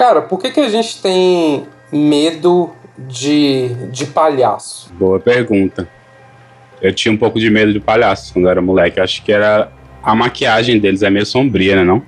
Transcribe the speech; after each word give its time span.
Cara, 0.00 0.22
por 0.22 0.38
que, 0.38 0.50
que 0.50 0.60
a 0.60 0.68
gente 0.70 1.02
tem 1.02 1.66
medo 1.92 2.70
de, 2.96 3.68
de 3.90 4.06
palhaço? 4.06 4.90
Boa 4.94 5.20
pergunta. 5.20 5.86
Eu 6.80 6.94
tinha 6.94 7.12
um 7.12 7.18
pouco 7.18 7.38
de 7.38 7.50
medo 7.50 7.70
de 7.70 7.80
palhaço 7.80 8.32
quando 8.32 8.46
eu 8.46 8.50
era 8.50 8.62
moleque. 8.62 8.98
Acho 8.98 9.22
que 9.22 9.30
era. 9.30 9.70
A 10.02 10.14
maquiagem 10.14 10.80
deles 10.80 11.02
é 11.02 11.10
meio 11.10 11.26
sombria, 11.26 11.76
né? 11.76 11.84
Não? 11.84 12.02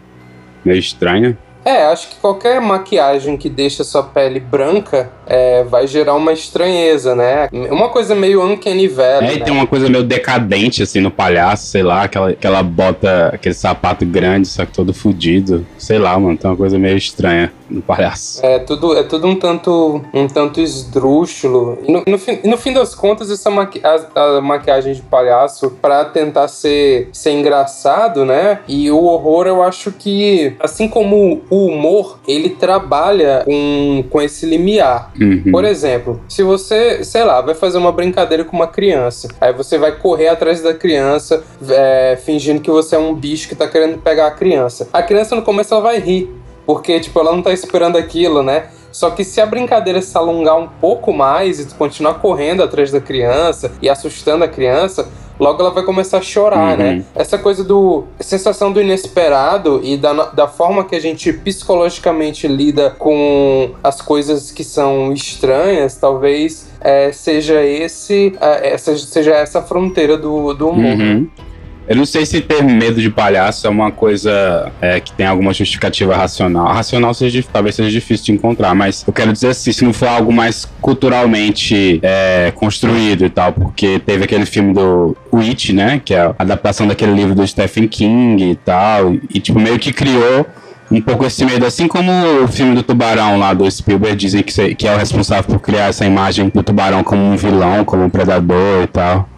Meio 0.65 0.79
estranha. 0.79 1.37
É, 1.67 1.85
acho 1.85 2.09
que 2.09 2.17
qualquer 2.17 2.63
maquiagem 2.63 3.37
que 3.37 3.51
deixa 3.51 3.85
sua 3.85 4.05
pele 4.05 4.41
branca 4.41 5.13
é, 5.33 5.65
vai 5.65 5.87
gerar 5.87 6.15
uma 6.15 6.33
estranheza, 6.33 7.15
né? 7.15 7.49
Uma 7.71 7.89
coisa 7.89 8.15
meio 8.15 8.45
uncanny 8.45 8.87
valley, 8.87 9.31
É, 9.31 9.35
e 9.35 9.39
né? 9.39 9.45
tem 9.45 9.55
uma 9.55 9.67
coisa 9.67 9.89
meio 9.89 10.05
decadente, 10.05 10.83
assim, 10.83 11.01
no 11.01 11.11
palhaço, 11.11 11.69
sei 11.69 11.83
lá, 11.83 12.03
aquela, 12.03 12.31
aquela 12.31 12.63
bota, 12.63 13.31
aquele 13.33 13.55
sapato 13.55 14.05
grande, 14.05 14.47
só 14.47 14.67
que 14.67 14.73
todo 14.73 14.93
fudido. 14.93 15.67
Sei 15.79 15.99
lá, 15.99 16.19
mano, 16.19 16.37
tem 16.37 16.51
uma 16.51 16.57
coisa 16.57 16.79
meio 16.79 16.99
estranha 16.99 17.51
no 17.71 17.81
palhaço. 17.81 18.45
É 18.45 18.59
tudo, 18.59 18.95
é 18.95 19.03
tudo 19.03 19.27
um 19.27 19.35
tanto 19.35 20.03
um 20.13 20.29
tanto 20.29 20.61
esdrúxulo. 20.61 21.79
E 21.87 21.91
no, 21.91 22.03
no, 22.07 22.19
fim, 22.19 22.39
no 22.45 22.59
fim 22.59 22.73
das 22.75 22.95
contas, 22.95 23.31
essa 23.31 23.51
maqui 23.51 23.81
a, 23.83 24.37
a 24.37 24.41
maquiagem 24.43 24.93
de 24.93 25.01
palhaço, 25.01 25.71
pra 25.81 26.05
tentar 26.05 26.49
ser, 26.49 27.09
ser 27.13 27.31
engraçado, 27.33 28.27
né? 28.27 28.61
E 28.69 28.91
o 28.91 29.03
horror, 29.05 29.47
eu 29.47 29.63
acho 29.63 29.91
que, 29.93 30.55
assim 30.61 30.87
como 30.89 31.41
o 31.49 31.67
humor, 31.67 32.19
ele 32.29 32.51
trabalha 32.51 33.43
com, 33.47 34.05
com 34.11 34.21
esse 34.21 34.45
limiar. 34.45 35.11
Uhum. 35.23 35.53
Por 35.53 35.65
exemplo, 35.65 36.21
se 36.29 36.43
você, 36.43 37.05
sei 37.05 37.25
lá, 37.25 37.41
vai 37.41 37.55
fazer 37.55 37.79
uma 37.79 37.93
brincadeira 37.93 38.45
com 38.45 38.57
uma 38.57 38.67
criança, 38.67 39.29
aí 39.41 39.53
você 39.53 39.79
vai 39.79 39.93
correr 39.93 40.29
atrás 40.29 40.61
da 40.63 40.75
criança, 40.75 41.43
é, 41.69 42.19
fingindo 42.25 42.61
que 42.61 42.71
você 42.71 42.97
é 42.97 42.99
um 42.99 43.15
bicho 43.15 43.49
que 43.49 43.55
tá 43.55 43.69
querendo 43.69 43.99
pegar 43.99 44.27
a 44.27 44.31
criança. 44.31 44.89
A 44.93 45.03
criança 45.03 45.37
no 45.37 45.43
começo 45.43 45.73
ela 45.73 45.83
vai 45.83 45.99
rir, 45.99 46.31
porque 46.67 46.99
tipo, 47.01 47.19
ela 47.19 47.33
não 47.33 47.43
tá 47.43 47.53
esperando 47.53 47.97
aquilo, 47.97 48.43
né? 48.43 48.67
Só 48.93 49.11
que 49.11 49.25
se 49.25 49.41
a 49.41 49.47
brincadeira 49.47 50.01
se 50.03 50.17
alongar 50.17 50.57
um 50.59 50.69
pouco 50.69 51.13
mais 51.13 51.59
e 51.59 51.67
tu 51.67 51.75
continuar 51.75 52.15
correndo 52.15 52.63
atrás 52.63 52.93
da 52.93 53.01
criança 53.01 53.73
e 53.81 53.89
assustando 53.89 54.45
a 54.45 54.49
criança, 54.49 55.09
logo 55.41 55.61
ela 55.61 55.71
vai 55.71 55.83
começar 55.83 56.19
a 56.19 56.23
chorar, 56.23 56.73
Uhum. 56.73 56.85
né? 56.85 57.05
Essa 57.15 57.39
coisa 57.39 57.65
do. 57.65 58.05
sensação 58.21 58.71
do 58.71 58.81
inesperado 58.81 59.81
e 59.83 59.97
da, 59.97 60.13
da 60.27 60.47
forma 60.47 60.85
que 60.85 60.95
a 60.95 61.01
gente 61.01 61.33
psicologicamente 61.33 62.47
lida 62.47 62.91
com 62.91 63.71
as 63.83 64.01
coisas 64.01 64.51
que 64.51 64.63
são 64.63 65.13
estranhas, 65.13 65.97
talvez 65.97 66.69
é, 66.81 67.11
seja 67.13 67.63
esse. 67.65 68.37
é, 68.41 68.73
essa, 68.75 68.97
seja 68.97 69.33
essa 69.35 69.63
fronteira 69.63 70.17
do, 70.17 70.53
do 70.55 70.69
humor. 70.69 70.85
Uhum. 70.99 71.29
Eu 71.89 71.97
não 71.97 72.07
sei 72.07 72.25
se 72.25 72.41
ter 72.41 72.63
medo 72.63 73.01
de 73.01 73.11
palhaço 73.11 73.67
é 73.67 73.71
uma 73.71 73.91
coisa 73.91 74.71
é, 74.81 75.01
que 75.01 75.13
tem 75.13 75.27
alguma 75.27 75.53
justificativa 75.53 76.15
racional. 76.15 76.67
Racional 76.69 77.13
seja, 77.13 77.45
talvez 77.53 77.75
seja 77.75 77.91
difícil 77.91 78.27
de 78.27 78.33
encontrar, 78.33 78.75
mas 78.75 79.05
eu 79.07 79.13
quero 79.13 79.33
dizer 79.33 79.49
assim, 79.49 79.73
se 79.73 79.85
não 79.85 79.93
for 79.93 80.09
algo 80.09 80.33
mais 80.33 80.65
culturalmente 80.81 82.01
é, 82.03 82.53
construído 82.55 83.25
e 83.25 83.31
tal, 83.31 83.53
porque 83.53 83.99
teve 83.99 84.25
aquele 84.25 84.47
filme 84.47 84.73
do 84.73 85.17
It, 85.35 85.73
né, 85.73 86.01
que 86.05 86.15
é 86.15 86.21
a 86.21 86.35
adaptação 86.39 86.87
daquele 86.87 87.13
livro 87.13 87.35
do 87.35 87.47
Stephen 87.47 87.89
King 87.89 88.51
e 88.51 88.57
tal, 88.57 89.15
e 89.15 89.41
tipo, 89.41 89.59
meio 89.59 89.79
que 89.79 89.93
criou 89.93 90.47
um 90.91 91.01
pouco 91.01 91.25
esse 91.25 91.45
medo, 91.45 91.65
assim 91.65 91.89
como 91.89 92.13
o 92.45 92.49
filme 92.49 92.75
do 92.75 92.83
Tubarão 92.83 93.39
lá 93.39 93.55
do 93.55 93.69
Spielberg 93.71 94.15
dizem 94.17 94.43
que, 94.43 94.75
que 94.75 94.87
é 94.87 94.95
o 94.95 94.99
responsável 94.99 95.45
por 95.45 95.59
criar 95.59 95.87
essa 95.87 96.05
imagem 96.05 96.51
do 96.51 96.63
tubarão 96.63 97.03
como 97.03 97.23
um 97.23 97.37
vilão, 97.37 97.83
como 97.85 98.05
um 98.05 98.11
predador 98.11 98.83
e 98.85 98.87
tal. 98.87 99.29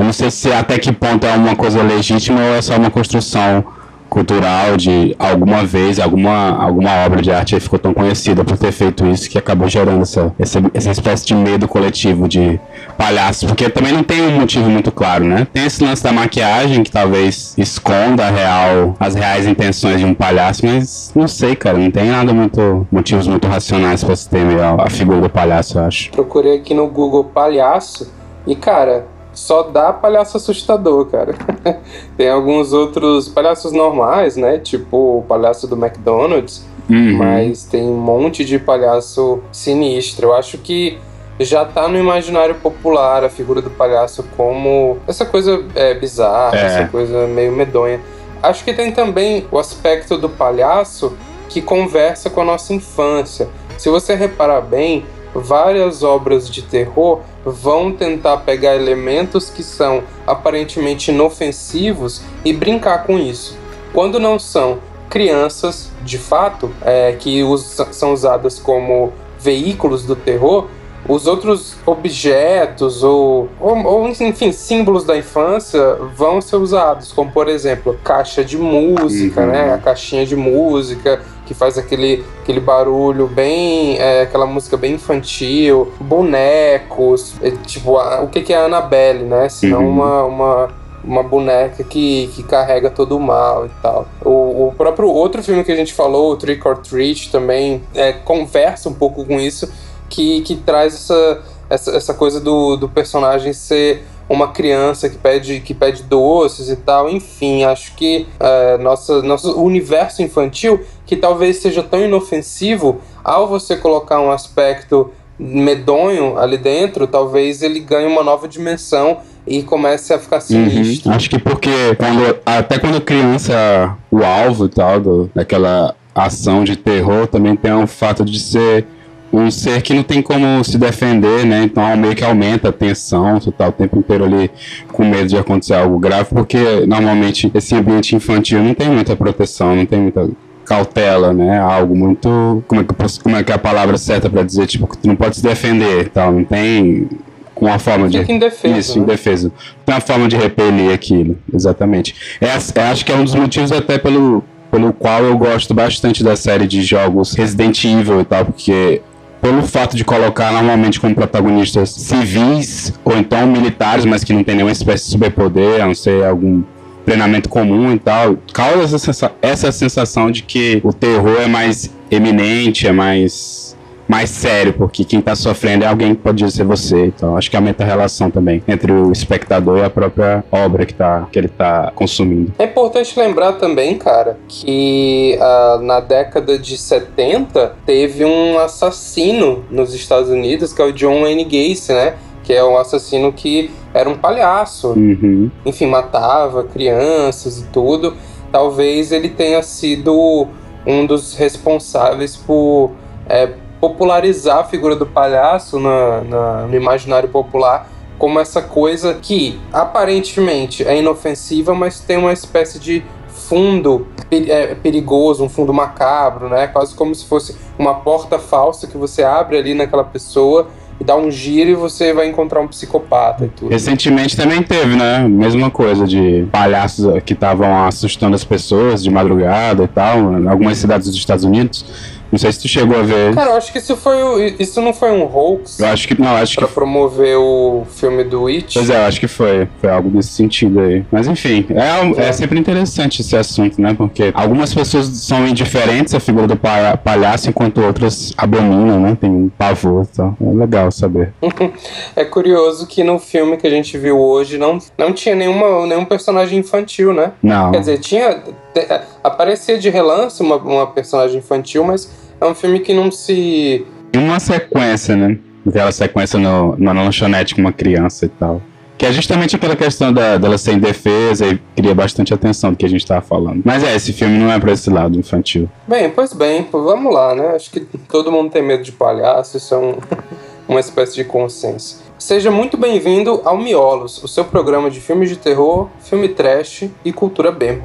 Eu 0.00 0.04
não 0.04 0.14
sei 0.14 0.30
se 0.30 0.50
até 0.50 0.78
que 0.78 0.90
ponto 0.92 1.26
é 1.26 1.34
uma 1.34 1.54
coisa 1.54 1.82
legítima 1.82 2.40
ou 2.40 2.54
é 2.54 2.62
só 2.62 2.74
uma 2.74 2.90
construção 2.90 3.62
cultural 4.08 4.74
de 4.78 5.14
alguma 5.18 5.62
vez, 5.62 6.00
alguma, 6.00 6.56
alguma 6.56 7.04
obra 7.04 7.20
de 7.20 7.30
arte 7.30 7.60
ficou 7.60 7.78
tão 7.78 7.92
conhecida 7.92 8.42
por 8.42 8.56
ter 8.56 8.72
feito 8.72 9.06
isso 9.06 9.28
que 9.28 9.36
acabou 9.36 9.68
gerando 9.68 10.00
essa, 10.00 10.34
essa, 10.38 10.62
essa 10.72 10.90
espécie 10.90 11.26
de 11.26 11.34
medo 11.34 11.68
coletivo 11.68 12.26
de 12.26 12.58
palhaço, 12.96 13.46
porque 13.46 13.68
também 13.68 13.92
não 13.92 14.02
tem 14.02 14.22
um 14.22 14.40
motivo 14.40 14.70
muito 14.70 14.90
claro, 14.90 15.26
né? 15.26 15.46
Tem 15.52 15.66
esse 15.66 15.84
lance 15.84 16.02
da 16.02 16.12
maquiagem 16.12 16.82
que 16.82 16.90
talvez 16.90 17.54
esconda 17.58 18.26
a 18.26 18.30
real, 18.30 18.96
as 18.98 19.14
reais 19.14 19.46
intenções 19.46 20.00
de 20.00 20.06
um 20.06 20.14
palhaço, 20.14 20.64
mas 20.64 21.12
não 21.14 21.28
sei, 21.28 21.54
cara, 21.54 21.76
não 21.76 21.90
tem 21.90 22.06
nada 22.06 22.32
muito, 22.32 22.86
motivos 22.90 23.26
muito 23.26 23.46
racionais 23.46 24.02
pra 24.02 24.16
se 24.16 24.26
temer 24.30 24.60
a, 24.60 24.84
a 24.84 24.88
figura 24.88 25.20
do 25.20 25.28
palhaço, 25.28 25.78
eu 25.78 25.84
acho. 25.84 26.10
Procurei 26.10 26.56
aqui 26.56 26.72
no 26.72 26.86
Google 26.86 27.24
palhaço 27.24 28.10
e, 28.46 28.56
cara, 28.56 29.06
só 29.32 29.62
dá 29.62 29.92
palhaço 29.92 30.36
assustador, 30.36 31.06
cara. 31.06 31.34
Tem 32.16 32.28
alguns 32.28 32.72
outros 32.72 33.28
palhaços 33.28 33.72
normais, 33.72 34.36
né? 34.36 34.58
Tipo 34.58 35.18
o 35.18 35.22
palhaço 35.22 35.66
do 35.66 35.76
McDonald's, 35.76 36.64
Uhum. 36.88 37.18
mas 37.18 37.62
tem 37.64 37.82
um 37.84 37.94
monte 37.96 38.44
de 38.44 38.58
palhaço 38.58 39.40
sinistro. 39.52 40.26
Eu 40.28 40.34
acho 40.34 40.58
que 40.58 40.98
já 41.38 41.64
tá 41.64 41.86
no 41.86 41.96
imaginário 41.96 42.56
popular 42.56 43.22
a 43.22 43.28
figura 43.28 43.62
do 43.62 43.70
palhaço 43.70 44.24
como 44.36 44.98
essa 45.06 45.24
coisa 45.24 45.62
é, 45.76 45.94
bizarra, 45.94 46.56
É. 46.58 46.64
essa 46.66 46.88
coisa 46.88 47.28
meio 47.28 47.52
medonha. 47.52 48.00
Acho 48.42 48.64
que 48.64 48.72
tem 48.74 48.90
também 48.90 49.46
o 49.52 49.58
aspecto 49.58 50.18
do 50.18 50.28
palhaço 50.28 51.16
que 51.48 51.62
conversa 51.62 52.28
com 52.28 52.40
a 52.40 52.44
nossa 52.44 52.74
infância. 52.74 53.48
Se 53.78 53.88
você 53.88 54.14
reparar 54.16 54.60
bem, 54.60 55.06
várias 55.34 56.02
obras 56.02 56.48
de 56.50 56.62
terror 56.62 57.20
vão 57.44 57.92
tentar 57.92 58.38
pegar 58.38 58.74
elementos 58.76 59.48
que 59.50 59.62
são 59.62 60.02
aparentemente 60.26 61.10
inofensivos 61.10 62.22
e 62.44 62.52
brincar 62.52 63.04
com 63.04 63.18
isso. 63.18 63.56
Quando 63.92 64.18
não 64.18 64.38
são 64.38 64.78
crianças, 65.08 65.90
de 66.02 66.18
fato, 66.18 66.70
é, 66.82 67.12
que 67.18 67.42
us- 67.42 67.76
são 67.92 68.12
usadas 68.12 68.58
como 68.58 69.12
veículos 69.38 70.04
do 70.04 70.14
terror, 70.14 70.68
os 71.12 71.26
outros 71.26 71.76
objetos 71.86 73.02
ou, 73.02 73.48
ou, 73.60 73.84
ou, 73.84 74.08
enfim, 74.08 74.52
símbolos 74.52 75.04
da 75.04 75.16
infância 75.16 75.94
vão 76.16 76.40
ser 76.40 76.56
usados, 76.56 77.12
como 77.12 77.30
por 77.32 77.48
exemplo, 77.48 77.98
caixa 78.04 78.44
de 78.44 78.56
música, 78.56 79.40
Uhum. 79.40 79.46
né? 79.48 79.74
A 79.74 79.78
caixinha 79.78 80.24
de 80.24 80.36
música 80.36 81.20
que 81.46 81.54
faz 81.54 81.76
aquele, 81.76 82.24
aquele 82.42 82.60
barulho 82.60 83.26
bem. 83.26 83.98
é, 83.98 84.22
aquela 84.22 84.46
música 84.46 84.76
bem 84.76 84.94
infantil, 84.94 85.90
bonecos, 86.00 87.34
é, 87.42 87.50
tipo, 87.66 87.96
a- 87.96 88.20
o 88.22 88.28
que, 88.28 88.40
que 88.42 88.52
é 88.52 88.56
a 88.56 88.64
Annabelle, 88.66 89.24
né? 89.24 89.48
Se 89.48 89.66
não 89.66 89.80
Uhum. 89.84 89.90
uma. 89.90 90.24
uma 90.24 90.80
uma 91.02 91.22
boneca 91.22 91.82
que, 91.82 92.26
que 92.34 92.42
carrega 92.42 92.90
todo 92.90 93.16
o 93.16 93.18
mal 93.20 93.64
e 93.64 93.70
tal. 93.80 94.06
O, 94.22 94.66
o 94.68 94.74
próprio 94.76 95.08
outro 95.08 95.42
filme 95.42 95.64
que 95.64 95.72
a 95.72 95.74
gente 95.74 95.94
falou, 95.94 96.30
o 96.32 96.36
Trick 96.36 96.68
or 96.68 96.76
Treat, 96.76 97.32
também 97.32 97.80
é, 97.94 98.12
conversa 98.12 98.90
um 98.90 98.92
pouco 98.92 99.24
com 99.24 99.40
isso, 99.40 99.72
que, 100.10 100.42
que 100.42 100.56
traz 100.56 100.94
essa, 100.94 101.42
essa, 101.70 101.90
essa 101.92 102.14
coisa 102.14 102.38
do, 102.40 102.76
do 102.76 102.88
personagem 102.88 103.54
ser 103.54 104.04
uma 104.28 104.48
criança 104.48 105.08
que 105.08 105.18
pede, 105.18 105.60
que 105.60 105.74
pede 105.74 106.02
doces 106.02 106.68
e 106.68 106.76
tal. 106.76 107.08
Enfim, 107.08 107.64
acho 107.64 107.94
que 107.94 108.28
é, 108.38 108.78
nossa, 108.78 109.22
nosso 109.22 109.60
universo 109.60 110.22
infantil, 110.22 110.80
que 111.06 111.16
talvez 111.16 111.56
seja 111.56 111.82
tão 111.82 112.04
inofensivo, 112.04 113.00
ao 113.24 113.48
você 113.48 113.76
colocar 113.76 114.20
um 114.20 114.30
aspecto 114.30 115.10
medonho 115.36 116.38
ali 116.38 116.58
dentro, 116.58 117.06
talvez 117.06 117.62
ele 117.62 117.80
ganhe 117.80 118.06
uma 118.06 118.22
nova 118.22 118.46
dimensão 118.46 119.18
e 119.46 119.62
comece 119.62 120.12
a 120.12 120.18
ficar 120.18 120.40
sinistro. 120.40 121.10
Uhum. 121.10 121.16
Acho 121.16 121.30
que 121.30 121.38
porque 121.38 121.94
quando, 121.96 122.38
até 122.44 122.78
quando 122.78 123.00
criança, 123.00 123.96
o 124.10 124.22
alvo 124.22 124.66
e 124.66 124.68
tal 124.68 125.00
do, 125.00 125.30
daquela 125.34 125.94
ação 126.14 126.62
de 126.62 126.76
terror 126.76 127.26
também 127.26 127.56
tem 127.56 127.72
o 127.72 127.86
fato 127.86 128.24
de 128.24 128.38
ser 128.38 128.86
um 129.32 129.50
ser 129.50 129.80
que 129.82 129.94
não 129.94 130.02
tem 130.02 130.20
como 130.20 130.62
se 130.64 130.76
defender, 130.76 131.44
né? 131.46 131.62
Então 131.64 131.96
meio 131.96 132.14
que 132.16 132.24
aumenta 132.24 132.68
a 132.70 132.72
tensão, 132.72 133.40
você 133.40 133.50
tá 133.52 133.68
o 133.68 133.72
tempo 133.72 133.98
inteiro 133.98 134.24
ali 134.24 134.50
com 134.92 135.04
medo 135.04 135.26
de 135.28 135.36
acontecer 135.36 135.74
algo 135.74 135.98
grave, 135.98 136.28
porque 136.30 136.84
normalmente 136.86 137.50
esse 137.54 137.74
ambiente 137.74 138.14
infantil 138.16 138.60
não 138.62 138.74
tem 138.74 138.88
muita 138.88 139.14
proteção, 139.14 139.76
não 139.76 139.86
tem 139.86 140.00
muita 140.00 140.28
cautela, 140.64 141.32
né? 141.32 141.58
Algo 141.58 141.96
muito. 141.96 142.62
Como 142.68 142.80
é 142.80 142.84
que, 142.84 142.92
posso- 142.94 143.20
como 143.22 143.36
é, 143.36 143.42
que 143.42 143.50
é 143.50 143.54
a 143.54 143.58
palavra 143.58 143.96
certa 143.98 144.28
pra 144.30 144.42
dizer? 144.42 144.66
Tipo, 144.66 144.86
que 144.86 144.98
tu 144.98 145.08
não 145.08 145.16
pode 145.16 145.36
se 145.36 145.42
defender 145.42 146.08
tal. 146.10 146.32
Não 146.32 146.44
tem 146.44 147.08
uma 147.56 147.78
forma 147.78 148.08
de. 148.08 148.18
Fica 148.20 148.32
indefeso, 148.32 148.76
Isso, 148.78 148.98
né? 148.98 149.04
indefeso. 149.04 149.52
Tem 149.84 149.94
uma 149.94 150.00
forma 150.00 150.28
de 150.28 150.36
repelir 150.36 150.92
aquilo, 150.92 151.36
exatamente. 151.52 152.14
Essa, 152.40 152.72
eu 152.78 152.82
acho 152.84 153.04
que 153.04 153.12
é 153.12 153.16
um 153.16 153.24
dos 153.24 153.34
motivos 153.34 153.72
até 153.72 153.98
pelo, 153.98 154.44
pelo 154.70 154.92
qual 154.92 155.24
eu 155.24 155.36
gosto 155.36 155.74
bastante 155.74 156.22
da 156.22 156.36
série 156.36 156.66
de 156.66 156.82
jogos 156.82 157.34
Resident 157.34 157.84
Evil 157.84 158.20
e 158.20 158.24
tal, 158.24 158.44
porque 158.46 159.02
pelo 159.40 159.62
fato 159.62 159.96
de 159.96 160.04
colocar 160.04 160.52
normalmente 160.52 161.00
como 161.00 161.14
protagonistas 161.14 161.90
civis 161.90 162.92
ou 163.04 163.16
então 163.16 163.46
militares, 163.46 164.04
mas 164.04 164.22
que 164.22 164.32
não 164.32 164.44
tem 164.44 164.54
nenhuma 164.54 164.72
espécie 164.72 165.04
de 165.06 165.10
superpoder, 165.12 165.80
a 165.82 165.86
não 165.86 165.94
ser 165.94 166.24
algum 166.24 166.62
treinamento 167.04 167.48
comum 167.48 167.92
e 167.92 167.98
tal, 167.98 168.36
causa 168.52 168.84
essa, 168.84 168.98
sensa- 168.98 169.32
essa 169.40 169.72
sensação 169.72 170.30
de 170.30 170.42
que 170.42 170.80
o 170.84 170.92
terror 170.92 171.40
é 171.40 171.46
mais 171.46 171.90
eminente, 172.10 172.86
é 172.86 172.92
mais 172.92 173.69
mais 174.10 174.28
sério, 174.28 174.72
porque 174.72 175.04
quem 175.04 175.20
tá 175.20 175.36
sofrendo 175.36 175.84
é 175.84 175.86
alguém 175.86 176.16
que 176.16 176.20
pode 176.20 176.50
ser 176.50 176.64
você. 176.64 177.06
Então 177.06 177.36
acho 177.36 177.48
que 177.48 177.54
aumenta 177.54 177.84
a 177.84 177.86
relação 177.86 178.28
também 178.28 178.60
entre 178.66 178.90
o 178.90 179.12
espectador 179.12 179.78
e 179.78 179.84
a 179.84 179.88
própria 179.88 180.42
obra 180.50 180.84
que, 180.84 180.92
tá, 180.92 181.28
que 181.30 181.38
ele 181.38 181.46
tá 181.46 181.92
consumindo. 181.94 182.52
É 182.58 182.64
importante 182.64 183.16
lembrar 183.16 183.52
também, 183.52 183.96
cara, 183.96 184.36
que 184.48 185.38
uh, 185.38 185.80
na 185.82 186.00
década 186.00 186.58
de 186.58 186.76
70 186.76 187.76
teve 187.86 188.24
um 188.24 188.58
assassino 188.58 189.64
nos 189.70 189.94
Estados 189.94 190.28
Unidos, 190.28 190.72
que 190.72 190.82
é 190.82 190.86
o 190.86 190.92
John 190.92 191.20
Wayne 191.20 191.44
Gacy, 191.44 191.92
né? 191.92 192.16
Que 192.42 192.52
é 192.52 192.64
um 192.64 192.76
assassino 192.76 193.32
que 193.32 193.70
era 193.94 194.10
um 194.10 194.18
palhaço. 194.18 194.88
Uhum. 194.88 195.52
Enfim, 195.64 195.86
matava 195.86 196.64
crianças 196.64 197.60
e 197.60 197.66
tudo. 197.66 198.16
Talvez 198.50 199.12
ele 199.12 199.28
tenha 199.28 199.62
sido 199.62 200.48
um 200.84 201.06
dos 201.06 201.34
responsáveis 201.34 202.36
por 202.36 202.90
é, 203.28 203.50
popularizar 203.80 204.58
a 204.58 204.64
figura 204.64 204.94
do 204.94 205.06
palhaço 205.06 205.80
na, 205.80 206.20
na, 206.20 206.66
no 206.66 206.76
imaginário 206.76 207.28
popular 207.28 207.88
como 208.18 208.38
essa 208.38 208.60
coisa 208.60 209.14
que 209.14 209.58
aparentemente 209.72 210.86
é 210.86 210.98
inofensiva, 210.98 211.74
mas 211.74 212.00
tem 212.00 212.18
uma 212.18 212.34
espécie 212.34 212.78
de 212.78 213.02
fundo 213.28 214.06
é, 214.30 214.74
perigoso, 214.74 215.42
um 215.42 215.48
fundo 215.48 215.72
macabro, 215.72 216.50
né? 216.50 216.66
Quase 216.66 216.94
como 216.94 217.14
se 217.14 217.24
fosse 217.24 217.56
uma 217.78 217.94
porta 217.94 218.38
falsa 218.38 218.86
que 218.86 218.98
você 218.98 219.22
abre 219.22 219.56
ali 219.56 219.72
naquela 219.72 220.04
pessoa 220.04 220.68
e 221.00 221.04
dá 221.04 221.16
um 221.16 221.30
giro 221.30 221.70
e 221.70 221.74
você 221.74 222.12
vai 222.12 222.28
encontrar 222.28 222.60
um 222.60 222.68
psicopata 222.68 223.46
e 223.46 223.48
tudo. 223.48 223.70
Recentemente 223.70 224.36
também 224.36 224.62
teve, 224.62 224.94
né? 224.96 225.26
Mesma 225.26 225.70
coisa 225.70 226.06
de 226.06 226.46
palhaços 226.52 227.22
que 227.24 227.32
estavam 227.32 227.86
assustando 227.86 228.36
as 228.36 228.44
pessoas 228.44 229.02
de 229.02 229.10
madrugada 229.10 229.84
e 229.84 229.88
tal, 229.88 230.38
em 230.38 230.46
algumas 230.46 230.76
cidades 230.76 231.08
dos 231.08 231.16
Estados 231.16 231.44
Unidos 231.44 232.19
não 232.30 232.38
sei 232.38 232.52
se 232.52 232.60
tu 232.60 232.68
chegou 232.68 232.98
a 232.98 233.02
ver. 233.02 233.34
Cara, 233.34 233.50
eu 233.50 233.56
acho 233.56 233.72
que 233.72 233.78
isso 233.78 233.96
foi. 233.96 234.56
Isso 234.58 234.80
não 234.80 234.92
foi 234.92 235.10
um 235.10 235.24
hoax. 235.24 235.80
Eu 235.80 235.86
acho 235.86 236.06
que 236.06 236.20
não, 236.20 236.28
acho 236.36 236.56
pra 236.56 236.68
que. 236.68 236.74
promover 236.74 237.36
o 237.36 237.84
filme 237.90 238.22
do 238.22 238.46
It. 238.46 238.74
Pois 238.74 238.88
é, 238.88 238.96
eu 238.96 239.06
acho 239.06 239.18
que 239.18 239.26
foi. 239.26 239.66
Foi 239.80 239.90
algo 239.90 240.10
desse 240.10 240.30
sentido 240.30 240.80
aí. 240.80 241.04
Mas 241.10 241.26
enfim, 241.26 241.66
é, 241.70 242.22
é. 242.22 242.28
é 242.28 242.32
sempre 242.32 242.58
interessante 242.58 243.20
esse 243.20 243.36
assunto, 243.36 243.80
né? 243.80 243.94
Porque 243.94 244.30
algumas 244.34 244.72
pessoas 244.72 245.06
são 245.06 245.46
indiferentes 245.46 246.14
à 246.14 246.20
figura 246.20 246.46
do 246.46 246.56
palhaço, 246.56 247.48
enquanto 247.48 247.80
outras 247.80 248.32
abominam, 248.36 249.00
né? 249.00 249.16
Tem 249.20 249.30
um 249.30 249.48
pavor 249.48 250.04
e 250.04 250.16
tal. 250.16 250.36
É 250.40 250.56
legal 250.56 250.90
saber. 250.92 251.32
é 252.14 252.24
curioso 252.24 252.86
que 252.86 253.02
no 253.02 253.18
filme 253.18 253.56
que 253.56 253.66
a 253.66 253.70
gente 253.70 253.98
viu 253.98 254.18
hoje 254.18 254.56
não, 254.56 254.78
não 254.96 255.12
tinha 255.12 255.34
nenhuma, 255.34 255.86
nenhum 255.86 256.04
personagem 256.04 256.58
infantil, 256.58 257.12
né? 257.12 257.32
Não. 257.42 257.72
Quer 257.72 257.80
dizer, 257.80 257.98
tinha. 257.98 258.42
Aparecia 259.22 259.78
de 259.78 259.90
relance 259.90 260.42
uma, 260.42 260.56
uma 260.56 260.86
personagem 260.86 261.38
infantil, 261.38 261.84
mas 261.84 262.10
é 262.40 262.44
um 262.44 262.54
filme 262.54 262.80
que 262.80 262.94
não 262.94 263.10
se. 263.10 263.86
Uma 264.14 264.40
sequência, 264.40 265.16
né? 265.16 265.38
Aquela 265.66 265.92
sequência 265.92 266.38
no, 266.38 266.76
na 266.78 266.92
lanchonete 266.92 267.54
com 267.54 267.60
uma 267.60 267.72
criança 267.72 268.26
e 268.26 268.28
tal. 268.28 268.62
Que 268.96 269.06
é 269.06 269.12
justamente 269.12 269.56
aquela 269.56 269.76
questão 269.76 270.12
da, 270.12 270.36
dela 270.36 270.58
ser 270.58 270.74
indefesa 270.74 271.46
e 271.46 271.58
cria 271.74 271.94
bastante 271.94 272.34
atenção 272.34 272.70
do 272.70 272.76
que 272.76 272.84
a 272.84 272.88
gente 272.88 273.06
tava 273.06 273.22
falando. 273.22 273.62
Mas 273.64 273.82
é, 273.82 273.94
esse 273.94 274.12
filme 274.12 274.38
não 274.38 274.52
é 274.52 274.58
pra 274.58 274.72
esse 274.72 274.90
lado 274.90 275.18
infantil. 275.18 275.68
Bem, 275.88 276.10
pois 276.10 276.34
bem, 276.34 276.68
vamos 276.70 277.12
lá, 277.12 277.34
né? 277.34 277.54
Acho 277.54 277.70
que 277.70 277.80
todo 277.80 278.30
mundo 278.30 278.50
tem 278.50 278.62
medo 278.62 278.82
de 278.82 278.92
palhaço, 278.92 279.56
isso 279.56 279.74
é 279.74 279.78
um, 279.78 279.94
uma 280.68 280.80
espécie 280.80 281.14
de 281.14 281.24
consciência. 281.24 281.98
Seja 282.18 282.50
muito 282.50 282.76
bem-vindo 282.76 283.40
ao 283.46 283.56
Miolos, 283.56 284.22
o 284.22 284.28
seu 284.28 284.44
programa 284.44 284.90
de 284.90 285.00
filmes 285.00 285.30
de 285.30 285.36
terror, 285.36 285.88
filme 286.00 286.28
trash 286.28 286.84
e 287.02 287.10
cultura 287.10 287.50
B. 287.50 287.80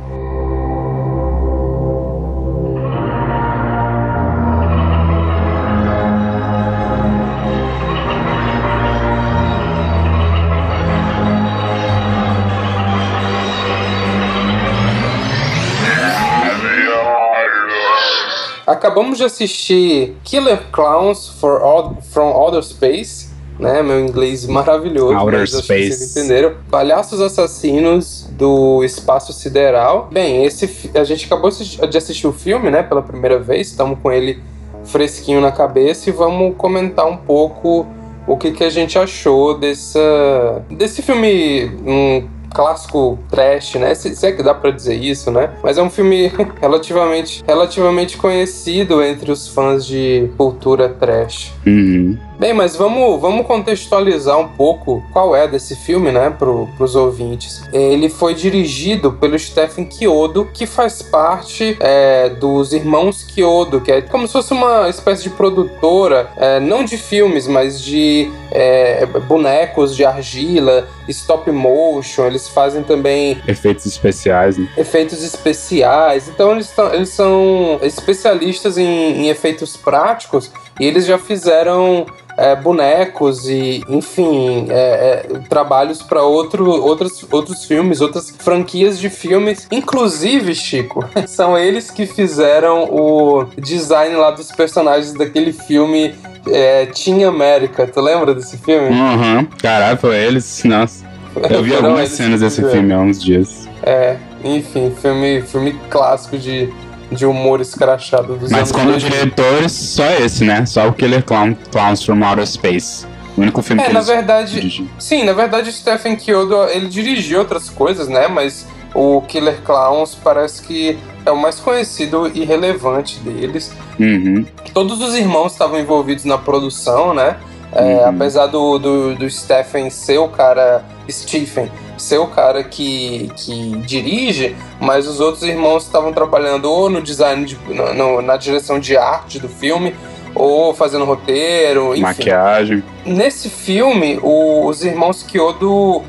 Acabamos 18.85 19.17
de 19.17 19.23
assistir 19.23 20.15
Killer 20.23 20.61
Clowns 20.71 21.35
All, 21.41 21.97
from 22.11 22.29
Outer 22.29 22.61
Space, 22.61 23.29
né? 23.59 23.81
Meu 23.81 23.99
inglês 23.99 24.45
maravilhoso. 24.45 25.17
Outer 25.17 25.47
Space. 25.47 25.91
Vocês 25.91 26.15
entenderam? 26.15 26.53
Palhaços 26.69 27.19
Assassinos 27.19 28.29
do 28.33 28.83
Espaço 28.83 29.33
Sideral. 29.33 30.07
Bem, 30.11 30.45
esse 30.45 30.91
a 30.93 31.03
gente 31.03 31.25
acabou 31.25 31.49
de 31.49 31.97
assistir 31.97 32.27
o 32.27 32.31
filme, 32.31 32.69
né? 32.69 32.83
Pela 32.83 33.01
primeira 33.01 33.39
vez. 33.39 33.69
Estamos 33.69 33.97
com 34.03 34.11
ele 34.11 34.39
fresquinho 34.83 35.41
na 35.41 35.51
cabeça 35.51 36.11
e 36.11 36.13
vamos 36.13 36.55
comentar 36.55 37.07
um 37.07 37.17
pouco 37.17 37.87
o 38.27 38.37
que, 38.37 38.51
que 38.51 38.63
a 38.63 38.69
gente 38.69 38.99
achou 38.99 39.57
dessa, 39.57 40.63
desse 40.69 41.01
filme 41.01 41.71
um, 41.87 42.27
clássico 42.55 43.19
trash, 43.29 43.75
né? 43.75 43.93
Se, 43.93 44.15
se 44.15 44.25
é 44.25 44.31
que 44.31 44.41
dá 44.41 44.53
para 44.53 44.71
dizer 44.71 44.95
isso, 44.95 45.29
né? 45.29 45.51
Mas 45.61 45.77
é 45.77 45.83
um 45.83 45.89
filme 45.89 46.31
relativamente, 46.61 47.43
relativamente 47.45 48.17
conhecido 48.17 49.03
entre 49.03 49.29
os 49.31 49.47
fãs 49.49 49.85
de 49.85 50.29
cultura 50.37 50.87
trash. 50.87 51.53
Uhum. 51.67 52.17
Bem, 52.37 52.53
mas 52.53 52.75
vamos, 52.75 53.19
vamos 53.21 53.47
contextualizar 53.47 54.37
um 54.37 54.49
pouco 54.49 55.03
qual 55.13 55.35
é 55.35 55.47
desse 55.47 55.75
filme, 55.75 56.11
né, 56.11 56.29
para 56.29 56.49
os 56.49 56.95
ouvintes. 56.95 57.63
Ele 57.71 58.09
foi 58.09 58.33
dirigido 58.33 59.13
pelo 59.13 59.39
Stephen 59.39 59.89
Chiodo, 59.89 60.49
que 60.53 60.65
faz 60.65 61.01
parte 61.01 61.77
é, 61.79 62.29
dos 62.29 62.73
Irmãos 62.73 63.25
Chiodo, 63.27 63.79
que 63.79 63.91
é 63.91 64.01
como 64.01 64.27
se 64.27 64.33
fosse 64.33 64.53
uma 64.53 64.89
espécie 64.89 65.23
de 65.23 65.29
produtora, 65.29 66.29
é, 66.35 66.59
não 66.59 66.83
de 66.83 66.97
filmes, 66.97 67.47
mas 67.47 67.81
de 67.81 68.29
é, 68.51 69.05
bonecos 69.05 69.95
de 69.95 70.03
argila, 70.03 70.87
stop 71.07 71.49
motion, 71.51 72.25
eles 72.25 72.49
fazem 72.49 72.83
também... 72.83 73.41
Efeitos 73.47 73.85
especiais, 73.85 74.57
né? 74.57 74.67
Efeitos 74.77 75.23
especiais. 75.23 76.27
Então 76.27 76.51
eles, 76.51 76.73
eles 76.93 77.09
são 77.09 77.79
especialistas 77.81 78.77
em, 78.77 78.85
em 78.85 79.29
efeitos 79.29 79.77
práticos 79.77 80.51
e 80.79 80.85
eles 80.85 81.05
já 81.05 81.17
fizeram 81.17 82.05
é, 82.37 82.55
bonecos 82.55 83.47
e, 83.47 83.83
enfim, 83.87 84.67
é, 84.69 85.27
é, 85.33 85.39
trabalhos 85.49 86.01
para 86.01 86.21
outro, 86.23 86.69
outros, 86.69 87.25
outros 87.31 87.65
filmes, 87.65 88.01
outras 88.01 88.29
franquias 88.29 88.99
de 88.99 89.09
filmes. 89.09 89.67
Inclusive, 89.71 90.53
Chico, 90.53 91.07
são 91.27 91.57
eles 91.57 91.89
que 91.89 92.05
fizeram 92.05 92.85
o 92.91 93.45
design 93.57 94.15
lá 94.15 94.31
dos 94.31 94.51
personagens 94.51 95.13
daquele 95.13 95.53
filme 95.53 96.13
é, 96.47 96.85
Team 96.87 97.27
América. 97.27 97.87
Tu 97.87 98.01
lembra 98.01 98.33
desse 98.33 98.57
filme? 98.57 98.89
Uhum. 98.89 99.45
Caralho, 99.61 99.97
foi 99.97 100.17
eles. 100.17 100.63
Nossa. 100.63 101.05
Eu 101.49 101.63
vi 101.63 101.75
algumas 101.75 102.09
cenas 102.09 102.39
desse 102.39 102.61
filme 102.69 102.93
há 102.93 102.99
uns 102.99 103.21
dias. 103.21 103.67
É, 103.83 104.15
enfim, 104.43 104.93
filme, 105.01 105.41
filme 105.41 105.73
clássico 105.89 106.37
de 106.37 106.73
de 107.11 107.25
humor 107.25 107.61
escrachado 107.61 108.35
dos 108.35 108.51
Mas 108.51 108.71
como 108.71 108.97
diretores, 108.97 109.71
só 109.71 110.09
esse, 110.11 110.43
né? 110.43 110.65
Só 110.65 110.87
o 110.87 110.93
Killer 110.93 111.23
Clown, 111.23 111.55
Clowns 111.71 112.03
from 112.03 112.23
Outer 112.25 112.47
Space. 112.47 113.05
O 113.37 113.41
único 113.41 113.61
filme 113.61 113.81
é, 113.81 113.87
que 113.87 113.93
na 113.93 114.01
verdade, 114.01 114.89
sim, 114.97 115.23
na 115.23 115.33
verdade 115.33 115.71
Stephen 115.71 116.17
Chiodo, 116.17 116.63
ele 116.69 116.87
dirigiu 116.87 117.39
outras 117.39 117.69
coisas, 117.69 118.07
né? 118.07 118.27
Mas 118.27 118.65
o 118.93 119.21
Killer 119.21 119.61
Clowns 119.61 120.15
parece 120.15 120.61
que 120.61 120.97
é 121.25 121.31
o 121.31 121.37
mais 121.37 121.59
conhecido 121.59 122.31
e 122.33 122.45
relevante 122.45 123.19
deles. 123.19 123.73
Uhum. 123.99 124.45
Todos 124.73 125.01
os 125.01 125.15
irmãos 125.15 125.51
estavam 125.51 125.79
envolvidos 125.79 126.23
na 126.23 126.37
produção, 126.37 127.13
né? 127.13 127.35
É, 127.73 127.81
uhum. 127.81 128.09
Apesar 128.09 128.47
do, 128.47 128.79
do, 128.79 129.15
do 129.15 129.29
Stephen 129.29 129.89
ser 129.89 130.17
o 130.17 130.29
cara. 130.29 130.83
Stephen 131.09 131.69
ser 132.05 132.19
o 132.19 132.27
cara 132.27 132.63
que, 132.63 133.31
que 133.35 133.71
dirige, 133.79 134.55
mas 134.79 135.07
os 135.07 135.19
outros 135.19 135.43
irmãos 135.43 135.83
estavam 135.83 136.13
trabalhando 136.13 136.65
ou 136.65 136.89
no 136.89 137.01
design, 137.01 137.45
de, 137.45 137.57
no, 137.67 138.21
na 138.21 138.37
direção 138.37 138.79
de 138.79 138.95
arte 138.95 139.39
do 139.39 139.49
filme, 139.49 139.95
ou 140.35 140.73
fazendo 140.73 141.05
roteiro, 141.05 141.93
enfim. 141.93 142.01
Maquiagem. 142.01 142.83
Nesse 143.05 143.49
filme, 143.49 144.19
o, 144.21 144.67
os 144.67 144.83
irmãos 144.83 145.23
Kyodo 145.23 146.03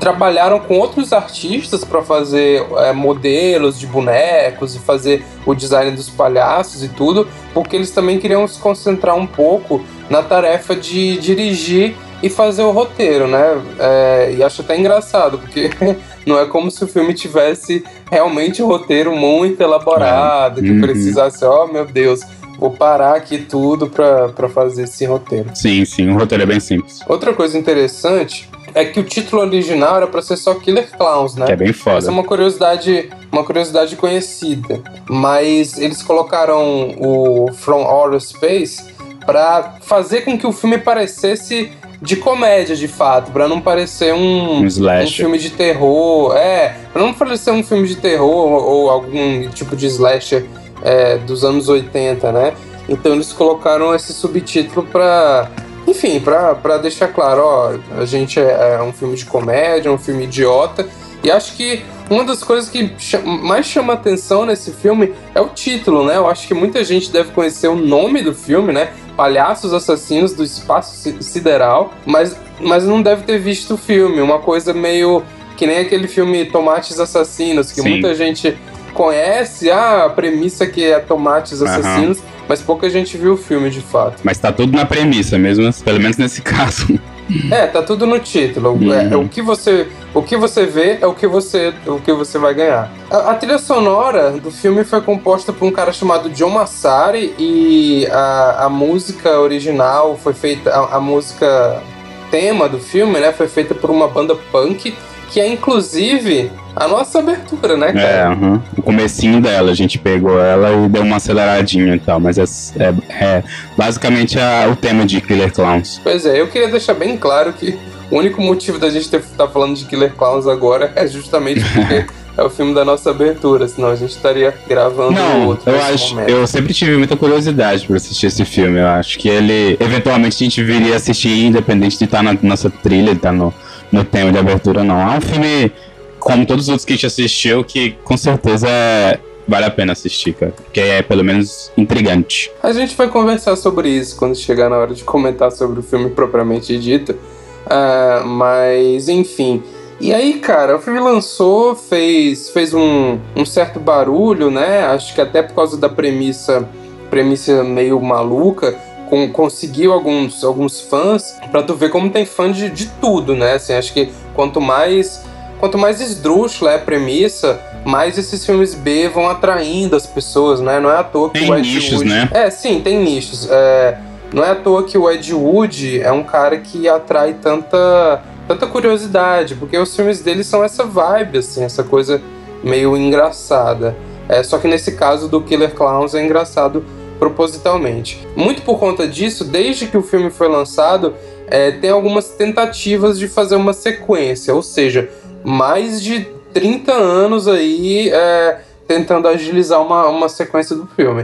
trabalharam 0.00 0.58
com 0.58 0.78
outros 0.78 1.12
artistas 1.12 1.84
para 1.84 2.02
fazer 2.02 2.66
é, 2.78 2.92
modelos 2.92 3.78
de 3.78 3.86
bonecos 3.86 4.74
e 4.74 4.80
fazer 4.80 5.24
o 5.46 5.54
design 5.54 5.92
dos 5.92 6.10
palhaços 6.10 6.82
e 6.82 6.88
tudo, 6.88 7.28
porque 7.54 7.76
eles 7.76 7.92
também 7.92 8.18
queriam 8.18 8.48
se 8.48 8.58
concentrar 8.58 9.14
um 9.14 9.28
pouco 9.28 9.80
na 10.10 10.20
tarefa 10.20 10.74
de 10.74 11.16
dirigir 11.18 11.94
e 12.22 12.30
fazer 12.30 12.62
o 12.62 12.70
roteiro, 12.70 13.26
né? 13.26 13.60
É, 13.78 14.34
e 14.36 14.42
acho 14.42 14.62
até 14.62 14.78
engraçado, 14.78 15.38
porque 15.38 15.70
não 16.24 16.38
é 16.38 16.46
como 16.46 16.70
se 16.70 16.84
o 16.84 16.86
filme 16.86 17.12
tivesse 17.14 17.84
realmente 18.10 18.62
um 18.62 18.66
roteiro 18.66 19.14
muito 19.14 19.60
elaborado, 19.60 20.60
é. 20.60 20.62
que 20.62 20.70
uhum. 20.70 20.80
precisasse, 20.80 21.44
ó 21.44 21.64
oh, 21.64 21.72
meu 21.72 21.84
Deus, 21.84 22.20
vou 22.58 22.70
parar 22.70 23.16
aqui 23.16 23.38
tudo 23.38 23.88
para 23.88 24.48
fazer 24.48 24.84
esse 24.84 25.04
roteiro. 25.04 25.50
Sim, 25.54 25.84
sim, 25.84 26.08
o 26.10 26.18
roteiro 26.18 26.44
é 26.44 26.46
bem 26.46 26.60
simples. 26.60 27.00
Outra 27.08 27.34
coisa 27.34 27.58
interessante 27.58 28.48
é 28.74 28.84
que 28.84 29.00
o 29.00 29.02
título 29.02 29.42
original 29.42 29.96
era 29.96 30.06
para 30.06 30.22
ser 30.22 30.36
só 30.36 30.54
Killer 30.54 30.88
Clowns, 30.96 31.34
né? 31.34 31.46
Que 31.46 31.52
é 31.52 31.56
bem 31.56 31.72
foda. 31.72 31.98
Essa 31.98 32.08
é 32.08 32.10
uma 32.10 32.24
curiosidade, 32.24 33.10
uma 33.30 33.44
curiosidade 33.44 33.96
conhecida. 33.96 34.80
Mas 35.08 35.78
eles 35.78 36.02
colocaram 36.02 36.94
o 36.98 37.52
From 37.52 37.82
Outer 37.82 38.20
Space 38.20 38.92
para 39.26 39.74
fazer 39.82 40.22
com 40.22 40.38
que 40.38 40.46
o 40.46 40.52
filme 40.52 40.78
parecesse 40.78 41.70
de 42.02 42.16
comédia, 42.16 42.74
de 42.74 42.88
fato, 42.88 43.30
para 43.30 43.46
não 43.46 43.60
parecer 43.60 44.12
um, 44.12 44.60
um, 44.60 44.66
um, 44.66 45.06
filme 45.06 45.38
de 45.38 45.50
terror. 45.50 46.36
É, 46.36 46.74
pra 46.92 47.00
não 47.00 47.14
parecer 47.14 47.52
um 47.52 47.62
filme 47.62 47.86
de 47.86 47.94
terror 47.94 48.28
ou, 48.28 48.64
ou 48.64 48.90
algum 48.90 49.48
tipo 49.50 49.76
de 49.76 49.86
slasher 49.86 50.44
é, 50.82 51.16
dos 51.18 51.44
anos 51.44 51.68
80, 51.68 52.32
né? 52.32 52.54
Então 52.88 53.12
eles 53.12 53.32
colocaram 53.32 53.94
esse 53.94 54.12
subtítulo 54.12 54.84
pra. 54.84 55.48
Enfim, 55.86 56.18
pra, 56.20 56.54
pra 56.56 56.78
deixar 56.78 57.08
claro, 57.08 57.42
ó, 57.42 57.74
a 58.00 58.04
gente 58.04 58.38
é, 58.40 58.76
é 58.78 58.82
um 58.82 58.92
filme 58.92 59.16
de 59.16 59.24
comédia, 59.24 59.90
um 59.90 59.98
filme 59.98 60.24
idiota. 60.24 60.86
E 61.22 61.30
acho 61.30 61.54
que 61.56 61.84
uma 62.12 62.24
das 62.24 62.42
coisas 62.42 62.68
que 62.68 62.92
mais 63.24 63.66
chama 63.66 63.94
atenção 63.94 64.44
nesse 64.44 64.70
filme 64.72 65.12
é 65.34 65.40
o 65.40 65.48
título, 65.48 66.04
né? 66.04 66.16
Eu 66.16 66.28
acho 66.28 66.46
que 66.46 66.54
muita 66.54 66.84
gente 66.84 67.10
deve 67.10 67.32
conhecer 67.32 67.68
o 67.68 67.74
nome 67.74 68.22
do 68.22 68.34
filme, 68.34 68.72
né? 68.72 68.90
Palhaços 69.16 69.72
Assassinos 69.72 70.32
do 70.32 70.44
Espaço 70.44 71.10
Sideral, 71.20 71.92
mas, 72.04 72.36
mas 72.60 72.84
não 72.84 73.02
deve 73.02 73.22
ter 73.22 73.38
visto 73.38 73.74
o 73.74 73.76
filme. 73.76 74.20
Uma 74.20 74.38
coisa 74.38 74.72
meio 74.72 75.22
que 75.56 75.66
nem 75.66 75.78
aquele 75.78 76.08
filme 76.08 76.44
Tomates 76.46 76.98
Assassinos, 76.98 77.72
que 77.72 77.80
Sim. 77.80 77.88
muita 77.88 78.14
gente 78.14 78.56
conhece 78.92 79.70
ah, 79.70 80.04
a 80.04 80.10
premissa 80.10 80.66
que 80.66 80.84
é 80.84 80.98
Tomates 80.98 81.62
Assassinos, 81.62 82.18
uhum. 82.18 82.24
mas 82.48 82.60
pouca 82.60 82.90
gente 82.90 83.16
viu 83.16 83.34
o 83.34 83.36
filme 83.36 83.70
de 83.70 83.80
fato. 83.80 84.20
Mas 84.22 84.38
tá 84.38 84.52
tudo 84.52 84.76
na 84.76 84.84
premissa, 84.84 85.38
mesmo, 85.38 85.70
pelo 85.82 86.00
menos 86.00 86.16
nesse 86.16 86.40
caso. 86.42 86.98
É, 87.50 87.66
tá 87.66 87.82
tudo 87.82 88.06
no 88.06 88.18
título. 88.18 88.72
Uhum. 88.72 88.92
É, 88.92 89.16
o 89.16 89.28
que 89.28 89.40
você 89.40 89.88
o 90.14 90.22
que 90.22 90.36
você 90.36 90.66
vê 90.66 90.98
é 91.00 91.06
o 91.06 91.14
que 91.14 91.26
você, 91.26 91.72
o 91.86 91.98
que 91.98 92.12
você 92.12 92.38
vai 92.38 92.52
ganhar. 92.52 92.92
A, 93.10 93.30
a, 93.30 93.34
trilha 93.34 93.58
sonora 93.58 94.32
do 94.32 94.50
filme 94.50 94.84
foi 94.84 95.00
composta 95.00 95.52
por 95.52 95.64
um 95.64 95.70
cara 95.70 95.92
chamado 95.92 96.28
John 96.30 96.50
Massari 96.50 97.34
e 97.38 98.06
a, 98.10 98.66
a 98.66 98.68
música 98.68 99.40
original 99.40 100.18
foi 100.22 100.34
feita, 100.34 100.70
a, 100.70 100.96
a 100.96 101.00
música 101.00 101.82
tema 102.30 102.68
do 102.68 102.78
filme, 102.78 103.20
né, 103.20 103.32
foi 103.32 103.48
feita 103.48 103.74
por 103.74 103.90
uma 103.90 104.08
banda 104.08 104.34
punk 104.50 104.94
que 105.30 105.40
é 105.40 105.46
inclusive 105.46 106.50
a 106.74 106.88
nossa 106.88 107.18
abertura, 107.18 107.76
né, 107.76 107.92
cara? 107.92 108.06
É, 108.06 108.28
uhum. 108.28 108.60
o 108.76 108.82
comecinho 108.82 109.40
dela, 109.40 109.70
a 109.70 109.74
gente 109.74 109.98
pegou 109.98 110.40
ela 110.40 110.72
e 110.72 110.88
deu 110.88 111.02
uma 111.02 111.16
aceleradinha 111.16 111.94
e 111.94 111.98
tal, 111.98 112.18
mas 112.18 112.38
é, 112.38 112.44
é, 112.78 112.94
é 113.08 113.44
basicamente 113.76 114.38
a, 114.38 114.68
o 114.70 114.76
tema 114.76 115.04
de 115.04 115.20
Killer 115.20 115.52
Clowns. 115.52 116.00
Pois 116.02 116.24
é, 116.24 116.40
eu 116.40 116.48
queria 116.48 116.68
deixar 116.68 116.94
bem 116.94 117.16
claro 117.16 117.52
que 117.52 117.78
o 118.10 118.18
único 118.18 118.42
motivo 118.42 118.78
da 118.78 118.90
gente 118.90 119.04
estar 119.04 119.20
tá 119.20 119.48
falando 119.48 119.74
de 119.74 119.84
Killer 119.86 120.12
Clowns 120.12 120.46
agora 120.46 120.92
é 120.94 121.06
justamente 121.06 121.60
porque 121.60 122.06
é 122.36 122.42
o 122.42 122.50
filme 122.50 122.74
da 122.74 122.84
nossa 122.84 123.10
abertura, 123.10 123.68
senão 123.68 123.88
a 123.88 123.96
gente 123.96 124.10
estaria 124.10 124.54
gravando 124.68 125.12
Não, 125.12 125.48
outro. 125.48 125.70
Eu 125.70 125.80
acho, 125.82 126.14
momento. 126.14 126.28
eu 126.30 126.46
sempre 126.46 126.72
tive 126.72 126.96
muita 126.96 127.16
curiosidade 127.16 127.86
por 127.86 127.96
assistir 127.96 128.26
esse 128.26 128.44
filme. 128.44 128.78
Eu 128.78 128.86
acho 128.88 129.18
que 129.18 129.28
ele, 129.28 129.76
eventualmente, 129.78 130.36
a 130.36 130.44
gente 130.44 130.62
viria 130.62 130.96
assistir, 130.96 131.44
independente 131.44 131.98
de 131.98 132.04
estar 132.04 132.18
tá 132.18 132.22
na 132.22 132.36
nossa 132.42 132.70
trilha, 132.70 133.12
de 133.12 133.18
estar 133.18 133.30
tá 133.30 133.34
no, 133.34 133.52
no 133.90 134.04
tema 134.04 134.32
de 134.32 134.38
abertura, 134.38 134.82
não. 134.82 135.00
É 135.00 135.16
um 135.16 135.20
filme, 135.20 135.72
como 136.22 136.46
todos 136.46 136.64
os 136.64 136.68
outros 136.68 136.84
que 136.84 136.92
a 136.92 136.96
gente 136.96 137.06
assistiu, 137.06 137.64
que 137.64 137.92
com 138.04 138.16
certeza 138.16 138.68
é, 138.68 139.18
vale 139.46 139.66
a 139.66 139.70
pena 139.70 139.92
assistir, 139.92 140.32
cara. 140.34 140.52
Porque 140.52 140.80
é 140.80 141.02
pelo 141.02 141.24
menos 141.24 141.70
intrigante. 141.76 142.50
A 142.62 142.72
gente 142.72 142.96
vai 142.96 143.08
conversar 143.08 143.56
sobre 143.56 143.88
isso 143.88 144.16
quando 144.16 144.36
chegar 144.36 144.70
na 144.70 144.76
hora 144.76 144.94
de 144.94 145.02
comentar 145.02 145.50
sobre 145.50 145.80
o 145.80 145.82
filme 145.82 146.10
propriamente 146.10 146.78
dito. 146.78 147.12
Uh, 147.12 148.26
mas, 148.26 149.08
enfim. 149.08 149.62
E 150.00 150.12
aí, 150.12 150.34
cara, 150.34 150.76
o 150.76 150.80
filme 150.80 151.00
lançou, 151.00 151.74
fez, 151.74 152.50
fez 152.50 152.72
um, 152.72 153.18
um 153.36 153.44
certo 153.44 153.78
barulho, 153.78 154.50
né? 154.50 154.84
Acho 154.86 155.14
que 155.14 155.20
até 155.20 155.42
por 155.42 155.54
causa 155.54 155.76
da 155.76 155.88
premissa, 155.88 156.68
premissa 157.10 157.62
meio 157.62 158.00
maluca, 158.00 158.76
com, 159.08 159.28
conseguiu 159.30 159.92
alguns, 159.92 160.42
alguns 160.42 160.80
fãs, 160.80 161.36
pra 161.50 161.62
tu 161.62 161.74
ver 161.74 161.90
como 161.90 162.10
tem 162.10 162.24
fã 162.24 162.50
de, 162.50 162.68
de 162.70 162.86
tudo, 163.00 163.36
né? 163.36 163.54
Assim, 163.54 163.74
acho 163.74 163.92
que 163.92 164.08
quanto 164.34 164.60
mais 164.60 165.22
quanto 165.62 165.78
mais 165.78 166.00
esdrúxula 166.00 166.72
é 166.72 166.74
a 166.74 166.78
premissa, 166.80 167.60
mais 167.84 168.18
esses 168.18 168.44
filmes 168.44 168.74
B 168.74 169.08
vão 169.08 169.30
atraindo 169.30 169.94
as 169.94 170.04
pessoas, 170.04 170.58
né? 170.58 170.80
Não 170.80 170.90
é 170.90 170.96
à 170.96 171.04
toa 171.04 171.30
que 171.30 171.38
tem 171.38 171.48
o 171.48 171.56
Ed 171.56 171.72
nichos, 171.72 171.98
Wood... 171.98 172.10
né? 172.10 172.28
É, 172.34 172.50
sim, 172.50 172.80
tem 172.80 173.00
nichos. 173.00 173.48
É... 173.48 173.96
Não 174.32 174.42
é 174.42 174.50
à 174.50 174.54
toa 174.56 174.82
que 174.82 174.98
o 174.98 175.08
Ed 175.08 175.32
Wood 175.32 176.00
é 176.00 176.10
um 176.10 176.24
cara 176.24 176.56
que 176.56 176.88
atrai 176.88 177.34
tanta, 177.34 178.24
tanta 178.48 178.66
curiosidade, 178.66 179.54
porque 179.54 179.78
os 179.78 179.94
filmes 179.94 180.20
dele 180.20 180.42
são 180.42 180.64
essa 180.64 180.82
vibe, 180.82 181.38
assim, 181.38 181.62
essa 181.62 181.84
coisa 181.84 182.20
meio 182.64 182.96
engraçada. 182.96 183.94
É, 184.28 184.42
só 184.42 184.58
que 184.58 184.66
nesse 184.66 184.96
caso 184.96 185.28
do 185.28 185.40
Killer 185.42 185.76
Clowns 185.76 186.12
é 186.16 186.24
engraçado 186.24 186.84
propositalmente. 187.20 188.26
Muito 188.34 188.62
por 188.62 188.80
conta 188.80 189.06
disso, 189.06 189.44
desde 189.44 189.86
que 189.86 189.96
o 189.96 190.02
filme 190.02 190.28
foi 190.28 190.48
lançado, 190.48 191.14
é, 191.46 191.70
tem 191.70 191.90
algumas 191.90 192.30
tentativas 192.30 193.16
de 193.16 193.28
fazer 193.28 193.54
uma 193.54 193.72
sequência, 193.72 194.54
ou 194.54 194.62
seja, 194.62 195.08
mais 195.44 196.02
de 196.02 196.26
30 196.52 196.92
anos 196.92 197.48
aí 197.48 198.10
é, 198.10 198.60
tentando 198.86 199.28
agilizar 199.28 199.80
uma, 199.80 200.06
uma 200.08 200.28
sequência 200.28 200.76
do 200.76 200.86
filme. 200.86 201.22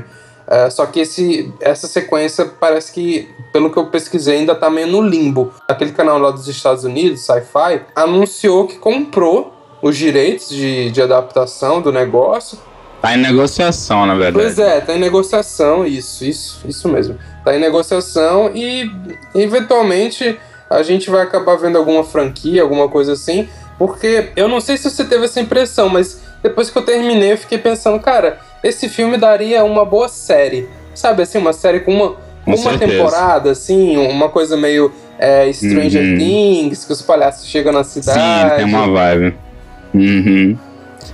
Uh, 0.48 0.70
só 0.70 0.86
que 0.86 1.00
esse, 1.00 1.52
essa 1.60 1.86
sequência 1.86 2.46
parece 2.58 2.90
que, 2.90 3.28
pelo 3.52 3.70
que 3.70 3.78
eu 3.78 3.86
pesquisei, 3.86 4.38
ainda 4.38 4.54
tá 4.54 4.70
meio 4.70 4.86
no 4.86 5.02
limbo. 5.02 5.52
Aquele 5.68 5.92
canal 5.92 6.18
lá 6.18 6.30
dos 6.30 6.48
Estados 6.48 6.84
Unidos, 6.84 7.20
Sci-Fi, 7.20 7.82
anunciou 7.94 8.66
que 8.66 8.78
comprou 8.78 9.52
os 9.82 9.94
direitos 9.94 10.48
de, 10.48 10.90
de 10.90 11.02
adaptação 11.02 11.82
do 11.82 11.92
negócio. 11.92 12.58
Tá 13.02 13.14
em 13.14 13.18
negociação, 13.18 14.06
na 14.06 14.14
verdade. 14.14 14.44
Pois 14.44 14.58
é, 14.58 14.80
tá 14.80 14.94
em 14.94 14.98
negociação, 14.98 15.86
isso, 15.86 16.24
isso, 16.24 16.60
isso 16.66 16.88
mesmo. 16.88 17.18
Tá 17.44 17.54
em 17.54 17.60
negociação 17.60 18.50
e, 18.54 18.90
eventualmente, 19.34 20.38
a 20.70 20.82
gente 20.82 21.10
vai 21.10 21.22
acabar 21.22 21.56
vendo 21.56 21.76
alguma 21.76 22.02
franquia, 22.02 22.62
alguma 22.62 22.88
coisa 22.88 23.12
assim. 23.12 23.48
Porque 23.78 24.30
eu 24.34 24.48
não 24.48 24.60
sei 24.60 24.76
se 24.76 24.90
você 24.90 25.04
teve 25.04 25.26
essa 25.26 25.40
impressão, 25.40 25.88
mas 25.88 26.20
depois 26.42 26.68
que 26.68 26.76
eu 26.76 26.82
terminei, 26.82 27.32
eu 27.32 27.38
fiquei 27.38 27.58
pensando, 27.58 27.98
cara 28.00 28.38
esse 28.62 28.88
filme 28.88 29.16
daria 29.16 29.64
uma 29.64 29.84
boa 29.84 30.08
série. 30.08 30.68
Sabe 30.94 31.22
assim, 31.22 31.38
uma 31.38 31.52
série 31.52 31.80
com 31.80 31.92
uma, 31.92 32.16
com 32.44 32.54
uma 32.54 32.76
temporada, 32.76 33.50
assim, 33.50 33.96
uma 33.96 34.28
coisa 34.28 34.56
meio 34.56 34.92
é, 35.18 35.50
Stranger 35.52 36.02
uhum. 36.02 36.18
Things, 36.18 36.84
que 36.84 36.92
os 36.92 37.02
palhaços 37.02 37.46
chegam 37.46 37.72
na 37.72 37.84
cidade. 37.84 38.18
Sim, 38.18 38.56
tem 38.56 38.64
uma 38.64 38.88
vibe. 38.90 39.34
Uhum. 39.94 40.56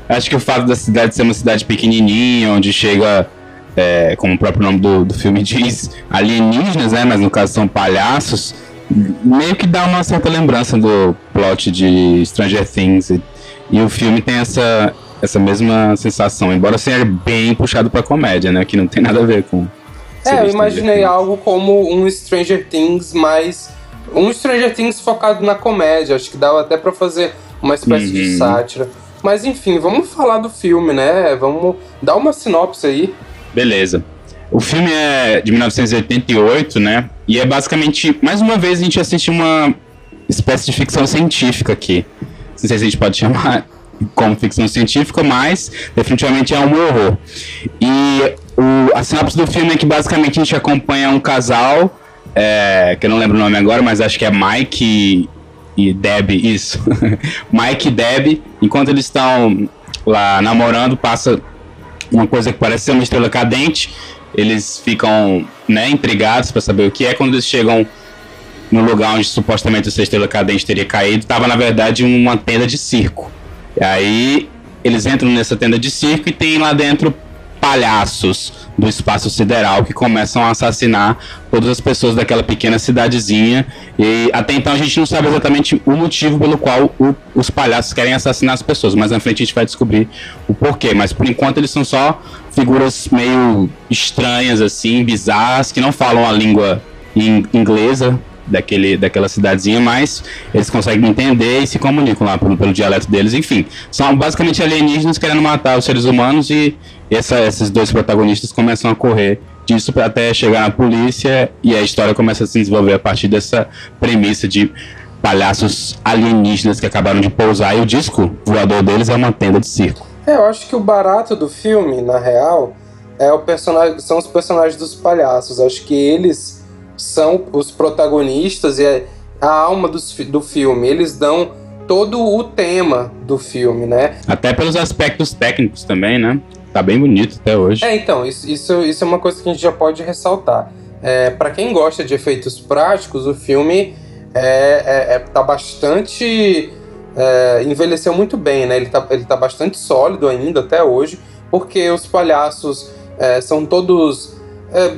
Acho 0.09 0.31
que 0.31 0.37
o 0.37 0.41
fato 0.41 0.67
da 0.67 0.75
cidade 0.75 1.15
ser 1.15 1.23
uma 1.23 1.35
cidade 1.35 1.65
pequenininha, 1.65 2.51
onde 2.51 2.73
chega, 2.73 3.29
é, 3.77 4.17
como 4.17 4.35
o 4.35 4.39
próprio 4.39 4.63
nome 4.63 4.79
do, 4.79 5.05
do 5.05 5.15
filme 5.15 5.43
diz, 5.45 5.91
alienígenas, 6.11 6.93
né? 6.93 7.05
Mas 7.05 7.21
no 7.21 7.29
caso 7.29 7.53
são 7.53 7.69
palhaços, 7.69 8.55
meio 8.91 9.57
que 9.57 9.67
dá 9.67 9.85
uma 9.85 10.03
certa 10.03 10.29
lembrança 10.29 10.77
do 10.77 11.17
plot 11.33 11.71
de 11.71 12.25
Stranger 12.27 12.69
Things. 12.69 13.11
E, 13.11 13.23
e 13.71 13.81
o 13.81 13.89
filme 13.89 14.21
tem 14.21 14.37
essa, 14.37 14.93
essa 15.23 15.39
mesma 15.39 15.97
sensação, 15.97 16.53
embora 16.53 16.79
seja 16.79 17.05
bem 17.05 17.55
puxado 17.55 17.91
pra 17.91 18.03
comédia, 18.03 18.53
né? 18.53 18.65
Que 18.65 18.77
não 18.77 18.87
tem 18.87 19.03
nada 19.03 19.21
a 19.21 19.25
ver 19.25 19.45
com. 19.45 19.67
É, 20.25 20.41
eu 20.41 20.51
imaginei 20.51 21.05
algo 21.05 21.37
como 21.37 21.93
um 21.95 22.09
Stranger 22.11 22.67
Things 22.69 23.13
mais. 23.13 23.71
Um 24.15 24.33
Stranger 24.33 24.73
Things 24.75 25.01
focado 25.01 25.45
na 25.45 25.55
comédia. 25.55 26.17
Acho 26.17 26.31
que 26.31 26.37
dava 26.37 26.61
até 26.61 26.77
para 26.77 26.93
fazer 26.93 27.33
uma 27.61 27.75
espécie 27.75 28.07
uhum. 28.07 28.13
de 28.13 28.37
sátira. 28.37 28.89
Mas 29.23 29.45
enfim, 29.45 29.79
vamos 29.79 30.13
falar 30.13 30.39
do 30.39 30.51
filme, 30.51 30.93
né? 30.93 31.35
Vamos 31.37 31.77
dar 32.03 32.17
uma 32.17 32.33
sinopse 32.33 32.87
aí. 32.87 33.15
Beleza. 33.55 34.05
O 34.51 34.61
filme 34.61 34.91
é 34.91 35.41
de 35.41 35.51
1988, 35.51 36.79
né? 36.79 37.11
E 37.27 37.41
é 37.41 37.47
basicamente, 37.47 38.17
mais 38.23 38.41
uma 38.41 38.57
vez, 38.57 38.81
a 38.81 38.85
gente 38.85 39.01
assiste 39.01 39.31
uma 39.31 39.75
espécie 40.29 40.67
de 40.67 40.73
ficção 40.73 41.07
científica 41.07 41.73
aqui. 41.73 42.05
Não 42.51 42.59
sei 42.59 42.69
se 42.69 42.75
a 42.75 42.79
gente 42.79 42.97
pode 42.97 43.17
chamar 43.17 43.67
como 44.15 44.37
ficção 44.37 44.67
científica, 44.69 45.23
mas 45.23 45.71
definitivamente 45.95 46.55
é 46.55 46.59
um 46.59 46.73
horror. 46.73 47.17
E 47.81 48.35
o, 48.57 48.97
a 48.97 49.03
sinopse 49.03 49.37
do 49.37 49.47
filme 49.47 49.73
é 49.73 49.77
que 49.77 49.87
basicamente 49.87 50.39
a 50.39 50.45
gente 50.45 50.55
acompanha 50.55 51.11
um 51.11 51.21
casal, 51.21 51.99
é, 52.35 52.97
que 53.01 53.07
eu 53.07 53.11
não 53.11 53.19
lembro 53.19 53.37
o 53.37 53.41
nome 53.41 53.57
agora, 53.57 53.83
mas 53.83 54.01
acho 54.01 54.19
que 54.19 54.25
é 54.25 54.31
Mike 54.31 55.29
e, 55.77 55.89
e 55.89 55.93
Deb, 55.93 56.31
isso. 56.31 56.81
Mike 57.51 57.89
e 57.89 57.91
Deb, 57.91 58.43
enquanto 58.61 58.89
eles 58.91 59.05
estão 59.05 59.69
lá 60.07 60.41
namorando, 60.43 60.97
passa 60.97 61.41
uma 62.13 62.27
coisa 62.27 62.53
que 62.53 62.59
parece 62.59 62.85
ser 62.85 62.93
uma 62.93 63.03
estrela 63.03 63.29
cadente, 63.29 63.93
eles 64.37 64.79
ficam 64.79 65.47
né, 65.69 65.89
intrigados 65.89 66.51
para 66.51 66.61
saber 66.61 66.87
o 66.87 66.91
que 66.91 67.07
é 67.07 67.15
quando 67.15 67.35
eles 67.35 67.47
chegam 67.47 67.87
no 68.71 68.83
lugar 68.83 69.15
onde 69.15 69.25
supostamente 69.25 69.89
essa 69.89 70.03
estrela 70.03 70.27
cadente 70.27 70.67
teria 70.67 70.85
caído, 70.85 71.19
estava 71.19 71.47
na 71.47 71.57
verdade 71.57 72.05
uma 72.05 72.37
tenda 72.37 72.67
de 72.67 72.77
circo. 72.77 73.31
E 73.81 73.85
aí 73.85 74.49
eles 74.83 75.07
entram 75.07 75.31
nessa 75.31 75.57
tenda 75.57 75.79
de 75.79 75.91
circo 75.91 76.29
e 76.29 76.33
tem 76.33 76.59
lá 76.59 76.73
dentro 76.73 77.15
palhaços 77.65 78.53
do 78.77 78.87
espaço 78.87 79.31
sideral 79.31 79.85
que 79.85 79.95
começam 79.95 80.45
a 80.45 80.51
assassinar 80.51 81.17
todas 81.51 81.71
as 81.71 81.81
pessoas 81.81 82.15
daquela 82.15 82.43
pequena 82.43 82.79
cidadezinha. 82.79 83.67
E 83.99 84.29
até 84.35 84.53
então 84.53 84.75
a 84.75 84.77
gente 84.77 84.99
não 84.99 85.07
sabe 85.07 85.29
exatamente 85.29 85.81
o 85.87 85.93
motivo 85.93 86.39
pelo 86.39 86.59
qual 86.59 86.95
o, 86.99 87.15
os 87.35 87.49
palhaços 87.49 87.95
querem 87.95 88.13
assassinar 88.13 88.53
as 88.53 88.61
pessoas, 88.61 88.95
mas 88.95 89.11
na 89.11 89.19
frente 89.19 89.43
a 89.43 89.47
gente 89.47 89.55
vai 89.55 89.65
descobrir 89.65 90.07
o 90.47 90.53
porquê. 90.53 90.93
Mas 90.93 91.15
por 91.15 91.27
enquanto 91.27 91.57
eles 91.57 91.71
são 91.71 91.87
só 91.87 92.21
figuras 92.51 93.09
meio 93.11 93.71
estranhas, 93.89 94.61
assim, 94.61 95.03
bizarras, 95.03 95.73
que 95.73 95.81
não 95.81 95.91
falam 95.91 96.29
a 96.29 96.33
língua 96.33 96.83
inglesa, 97.17 98.21
daquele, 98.47 98.97
daquela 98.97 99.29
cidadezinha, 99.29 99.81
mas 99.81 100.23
eles 100.53 100.71
conseguem 100.71 101.09
entender 101.09 101.61
e 101.61 101.67
se 101.67 101.79
comunicam 101.79 102.27
lá 102.27 102.39
pelo, 102.39 102.57
pelo 102.57 102.73
dialeto 102.73 103.11
deles. 103.11 103.35
Enfim, 103.35 103.67
são 103.91 104.17
basicamente 104.17 104.63
alienígenas 104.63 105.19
querendo 105.19 105.43
matar 105.43 105.79
os 105.79 105.85
seres 105.85 106.05
humanos 106.05 106.51
e 106.51 106.77
essa, 107.11 107.41
esses 107.41 107.71
dois 107.71 107.91
protagonistas 107.93 108.53
começam 108.53 108.91
a 108.91 108.95
correr 108.95 109.41
disso 109.67 109.93
até 110.01 110.33
chegar 110.35 110.63
na 110.63 110.71
polícia 110.71 111.51
e 111.63 111.75
a 111.75 111.81
história 111.81 112.15
começa 112.15 112.45
a 112.45 112.47
se 112.47 112.59
desenvolver 112.59 112.95
a 112.95 112.99
partir 112.99 113.29
dessa 113.29 113.69
premissa 113.99 114.47
de 114.47 114.71
palhaços 115.23 115.99
alienígenas 116.05 116.79
que 116.79 116.87
acabaram 116.87 117.21
de 117.21 117.31
pousar 117.31 117.77
e 117.77 117.81
o 117.81 117.87
disco 117.87 118.37
voador 118.45 118.83
deles 118.83 119.09
é 119.09 119.15
uma 119.15 119.33
tenda 119.33 119.59
de 119.59 119.67
circo. 119.67 120.07
É, 120.27 120.37
eu 120.37 120.45
acho 120.45 120.69
que 120.69 120.77
o 120.77 120.81
barato 120.81 121.37
do 121.37 121.49
filme, 121.49 122.01
na 122.03 122.19
real, 122.19 122.75
é 123.19 123.33
o 123.33 123.41
personagem, 123.41 123.99
são 124.01 124.19
os 124.19 124.27
personagens 124.27 124.77
dos 124.77 124.95
palhaços. 124.95 125.61
Acho 125.61 125.85
que 125.85 125.95
eles 125.95 126.64
são 126.97 127.45
os 127.53 127.71
protagonistas 127.71 128.79
e 128.79 129.05
a 129.41 129.49
alma 129.49 129.89
do, 129.89 129.99
do 130.27 130.41
filme. 130.41 130.89
Eles 130.89 131.17
dão 131.17 131.53
todo 131.87 132.21
o 132.21 132.45
tema 132.45 133.13
do 133.27 133.39
filme, 133.39 133.87
né? 133.87 134.19
Até 134.27 134.53
pelos 134.53 134.77
aspectos 134.77 135.33
técnicos 135.33 135.85
também, 135.85 136.19
né? 136.19 136.41
Tá 136.73 136.83
bem 136.83 136.99
bonito 136.99 137.39
até 137.41 137.57
hoje. 137.57 137.85
É, 137.85 137.95
então, 137.95 138.27
isso, 138.27 138.51
isso, 138.51 138.83
isso 138.83 139.05
é 139.05 139.07
uma 139.07 139.19
coisa 139.19 139.43
que 139.43 139.49
a 139.49 139.53
gente 139.53 139.63
já 139.63 139.73
pode 139.73 140.03
ressaltar. 140.03 140.73
É, 141.03 141.31
para 141.31 141.51
quem 141.51 141.73
gosta 141.73 142.03
de 142.03 142.15
efeitos 142.15 142.59
práticos, 142.59 143.27
o 143.27 143.35
filme 143.35 143.95
é, 144.35 145.11
é, 145.13 145.15
é 145.15 145.19
tá 145.19 145.43
bastante. 145.43 146.73
É, 147.17 147.63
envelheceu 147.63 148.13
muito 148.13 148.37
bem, 148.37 148.67
né? 148.67 148.77
Ele 148.77 148.87
tá, 148.87 149.07
ele 149.11 149.25
tá 149.25 149.37
bastante 149.37 149.79
sólido 149.79 150.27
ainda 150.27 150.61
até 150.61 150.83
hoje, 150.83 151.21
porque 151.49 151.89
os 151.91 152.07
palhaços 152.07 152.91
é, 153.19 153.41
são 153.41 153.65
todos 153.65 154.35
é, 154.73 154.97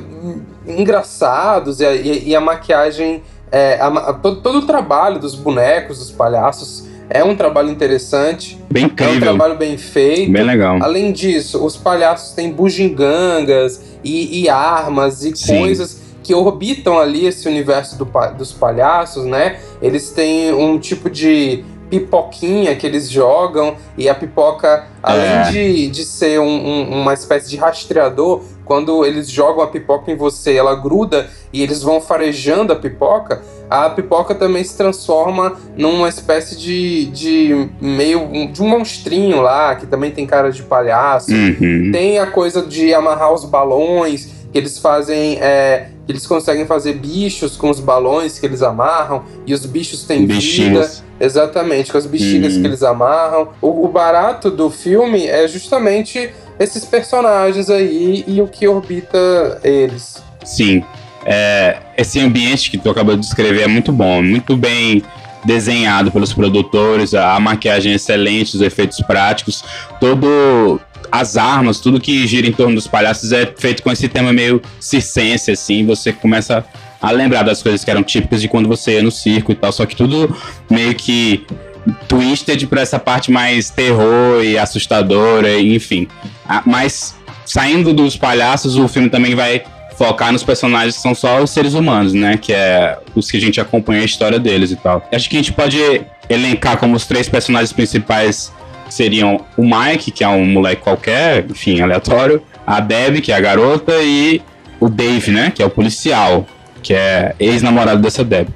engraçados 0.67 1.79
e 1.79 1.85
a, 1.85 1.93
e, 1.93 2.35
a 2.35 2.41
maquiagem, 2.41 3.23
é, 3.51 3.79
a, 3.79 4.13
todo, 4.13 4.41
todo, 4.41 4.59
o 4.59 4.65
trabalho 4.65 5.19
dos 5.19 5.35
bonecos, 5.35 5.99
dos 5.99 6.11
palhaços, 6.11 6.85
é 7.09 7.23
um 7.23 7.35
trabalho 7.35 7.69
interessante. 7.69 8.59
Bem 8.69 8.85
incrível. 8.85 9.13
É 9.13 9.17
um 9.17 9.21
trabalho 9.21 9.55
bem 9.55 9.77
feito. 9.77 10.31
Bem 10.31 10.43
legal. 10.43 10.77
Além 10.81 11.11
disso, 11.11 11.63
os 11.65 11.77
palhaços 11.77 12.33
têm 12.33 12.51
bugigangas 12.51 13.81
e, 14.03 14.41
e 14.43 14.49
armas 14.49 15.23
e 15.23 15.35
Sim. 15.35 15.59
coisas 15.59 16.01
que 16.21 16.33
orbitam 16.33 16.99
ali 16.99 17.25
esse 17.25 17.47
universo 17.47 17.97
do, 17.97 18.05
dos 18.37 18.51
palhaços, 18.51 19.25
né? 19.25 19.59
Eles 19.81 20.09
têm 20.09 20.53
um 20.53 20.77
tipo 20.77 21.09
de 21.09 21.63
pipoquinha 21.89 22.75
que 22.75 22.85
eles 22.85 23.09
jogam 23.09 23.75
e 23.97 24.07
a 24.09 24.15
pipoca, 24.15 24.87
além 25.01 25.25
é. 25.25 25.51
de, 25.51 25.87
de 25.87 26.05
ser 26.05 26.39
um, 26.39 26.45
um, 26.45 27.01
uma 27.01 27.13
espécie 27.13 27.49
de 27.49 27.57
rastreador, 27.57 28.41
quando 28.65 29.05
eles 29.05 29.29
jogam 29.29 29.63
a 29.63 29.67
pipoca 29.67 30.11
em 30.11 30.15
você, 30.15 30.55
ela 30.55 30.75
gruda 30.75 31.29
e 31.53 31.63
eles 31.63 31.81
vão 31.81 32.01
farejando 32.01 32.73
a 32.73 32.75
pipoca, 32.75 33.41
a 33.69 33.89
pipoca 33.89 34.35
também 34.35 34.63
se 34.63 34.77
transforma 34.77 35.57
numa 35.75 36.07
espécie 36.07 36.57
de, 36.57 37.05
de 37.05 37.69
meio 37.81 38.51
de 38.51 38.61
um 38.61 38.67
monstrinho 38.67 39.41
lá, 39.41 39.75
que 39.75 39.85
também 39.85 40.11
tem 40.11 40.25
cara 40.25 40.51
de 40.51 40.63
palhaço. 40.63 41.31
Uhum. 41.31 41.91
Tem 41.91 42.19
a 42.19 42.27
coisa 42.27 42.61
de 42.61 42.93
amarrar 42.93 43.33
os 43.33 43.45
balões, 43.45 44.29
que 44.51 44.57
eles 44.57 44.77
fazem. 44.77 45.37
É, 45.39 45.89
eles 46.07 46.25
conseguem 46.25 46.65
fazer 46.65 46.93
bichos 46.93 47.57
com 47.57 47.69
os 47.69 47.79
balões 47.79 48.39
que 48.39 48.45
eles 48.45 48.61
amarram, 48.61 49.23
e 49.45 49.53
os 49.53 49.65
bichos 49.65 50.03
têm 50.03 50.25
Bichinhos. 50.25 50.99
vida. 50.99 51.07
Exatamente, 51.19 51.91
com 51.91 51.97
as 51.97 52.05
bexigas 52.05 52.53
uhum. 52.53 52.61
que 52.61 52.67
eles 52.67 52.83
amarram. 52.83 53.49
O, 53.61 53.85
o 53.85 53.87
barato 53.87 54.51
do 54.51 54.69
filme 54.69 55.25
é 55.25 55.47
justamente 55.47 56.31
esses 56.59 56.85
personagens 56.85 57.69
aí 57.69 58.23
e 58.27 58.41
o 58.41 58.47
que 58.47 58.67
orbita 58.67 59.59
eles. 59.63 60.21
Sim. 60.45 60.83
É, 61.25 61.77
esse 61.97 62.19
ambiente 62.19 62.71
que 62.71 62.77
tu 62.77 62.89
acabou 62.89 63.15
de 63.15 63.21
descrever 63.21 63.63
é 63.63 63.67
muito 63.67 63.91
bom, 63.91 64.21
muito 64.21 64.55
bem 64.55 65.03
desenhado 65.43 66.11
pelos 66.11 66.33
produtores, 66.33 67.13
a 67.13 67.39
maquiagem 67.39 67.93
é 67.93 67.95
excelente, 67.95 68.55
os 68.55 68.61
efeitos 68.61 68.99
práticos, 69.01 69.63
todo 69.99 70.79
as 71.11 71.37
armas, 71.37 71.79
tudo 71.79 71.99
que 71.99 72.25
gira 72.27 72.47
em 72.47 72.51
torno 72.51 72.75
dos 72.75 72.87
palhaços 72.87 73.31
é 73.31 73.45
feito 73.57 73.83
com 73.83 73.91
esse 73.91 74.07
tema 74.07 74.33
meio 74.33 74.61
circense, 74.79 75.51
assim, 75.51 75.85
você 75.85 76.11
começa 76.11 76.65
a 77.01 77.11
lembrar 77.11 77.43
das 77.43 77.61
coisas 77.61 77.83
que 77.83 77.91
eram 77.91 78.03
típicas 78.03 78.41
de 78.41 78.47
quando 78.47 78.67
você 78.67 78.93
ia 78.93 79.03
no 79.03 79.11
circo 79.11 79.51
e 79.51 79.55
tal, 79.55 79.71
só 79.71 79.85
que 79.85 79.95
tudo 79.95 80.35
meio 80.69 80.95
que 80.95 81.45
twisted 82.07 82.65
para 82.67 82.81
essa 82.81 82.99
parte 82.99 83.31
mais 83.31 83.69
terror 83.69 84.43
e 84.43 84.57
assustadora, 84.57 85.59
enfim. 85.59 86.07
Ah, 86.47 86.61
mas 86.65 87.15
saindo 87.45 87.93
dos 87.93 88.17
palhaços, 88.17 88.75
o 88.75 88.87
filme 88.87 89.09
também 89.09 89.35
vai 89.35 89.63
focar 89.97 90.31
nos 90.31 90.43
personagens 90.43 90.95
que 90.95 91.01
são 91.01 91.15
só 91.15 91.41
os 91.41 91.49
seres 91.49 91.73
humanos, 91.73 92.13
né? 92.13 92.37
Que 92.37 92.53
é 92.53 92.99
os 93.15 93.31
que 93.31 93.37
a 93.37 93.41
gente 93.41 93.59
acompanha 93.59 94.01
a 94.01 94.05
história 94.05 94.39
deles 94.39 94.71
e 94.71 94.75
tal. 94.75 95.07
Acho 95.11 95.29
que 95.29 95.37
a 95.37 95.39
gente 95.39 95.53
pode 95.53 95.79
elencar 96.29 96.77
como 96.77 96.95
os 96.95 97.05
três 97.05 97.27
personagens 97.27 97.73
principais 97.73 98.51
seriam 98.89 99.41
o 99.57 99.63
Mike, 99.63 100.11
que 100.11 100.23
é 100.23 100.27
um 100.27 100.45
moleque 100.45 100.81
qualquer, 100.81 101.45
enfim, 101.49 101.81
aleatório, 101.81 102.41
a 102.65 102.79
Deb, 102.79 103.21
que 103.21 103.31
é 103.31 103.35
a 103.35 103.39
garota, 103.39 103.93
e 104.01 104.41
o 104.79 104.89
Dave, 104.89 105.31
né? 105.31 105.51
Que 105.53 105.61
é 105.61 105.65
o 105.65 105.69
policial, 105.69 106.45
que 106.81 106.93
é 106.93 107.35
ex-namorado 107.39 108.01
dessa 108.01 108.23
Deb. 108.23 108.49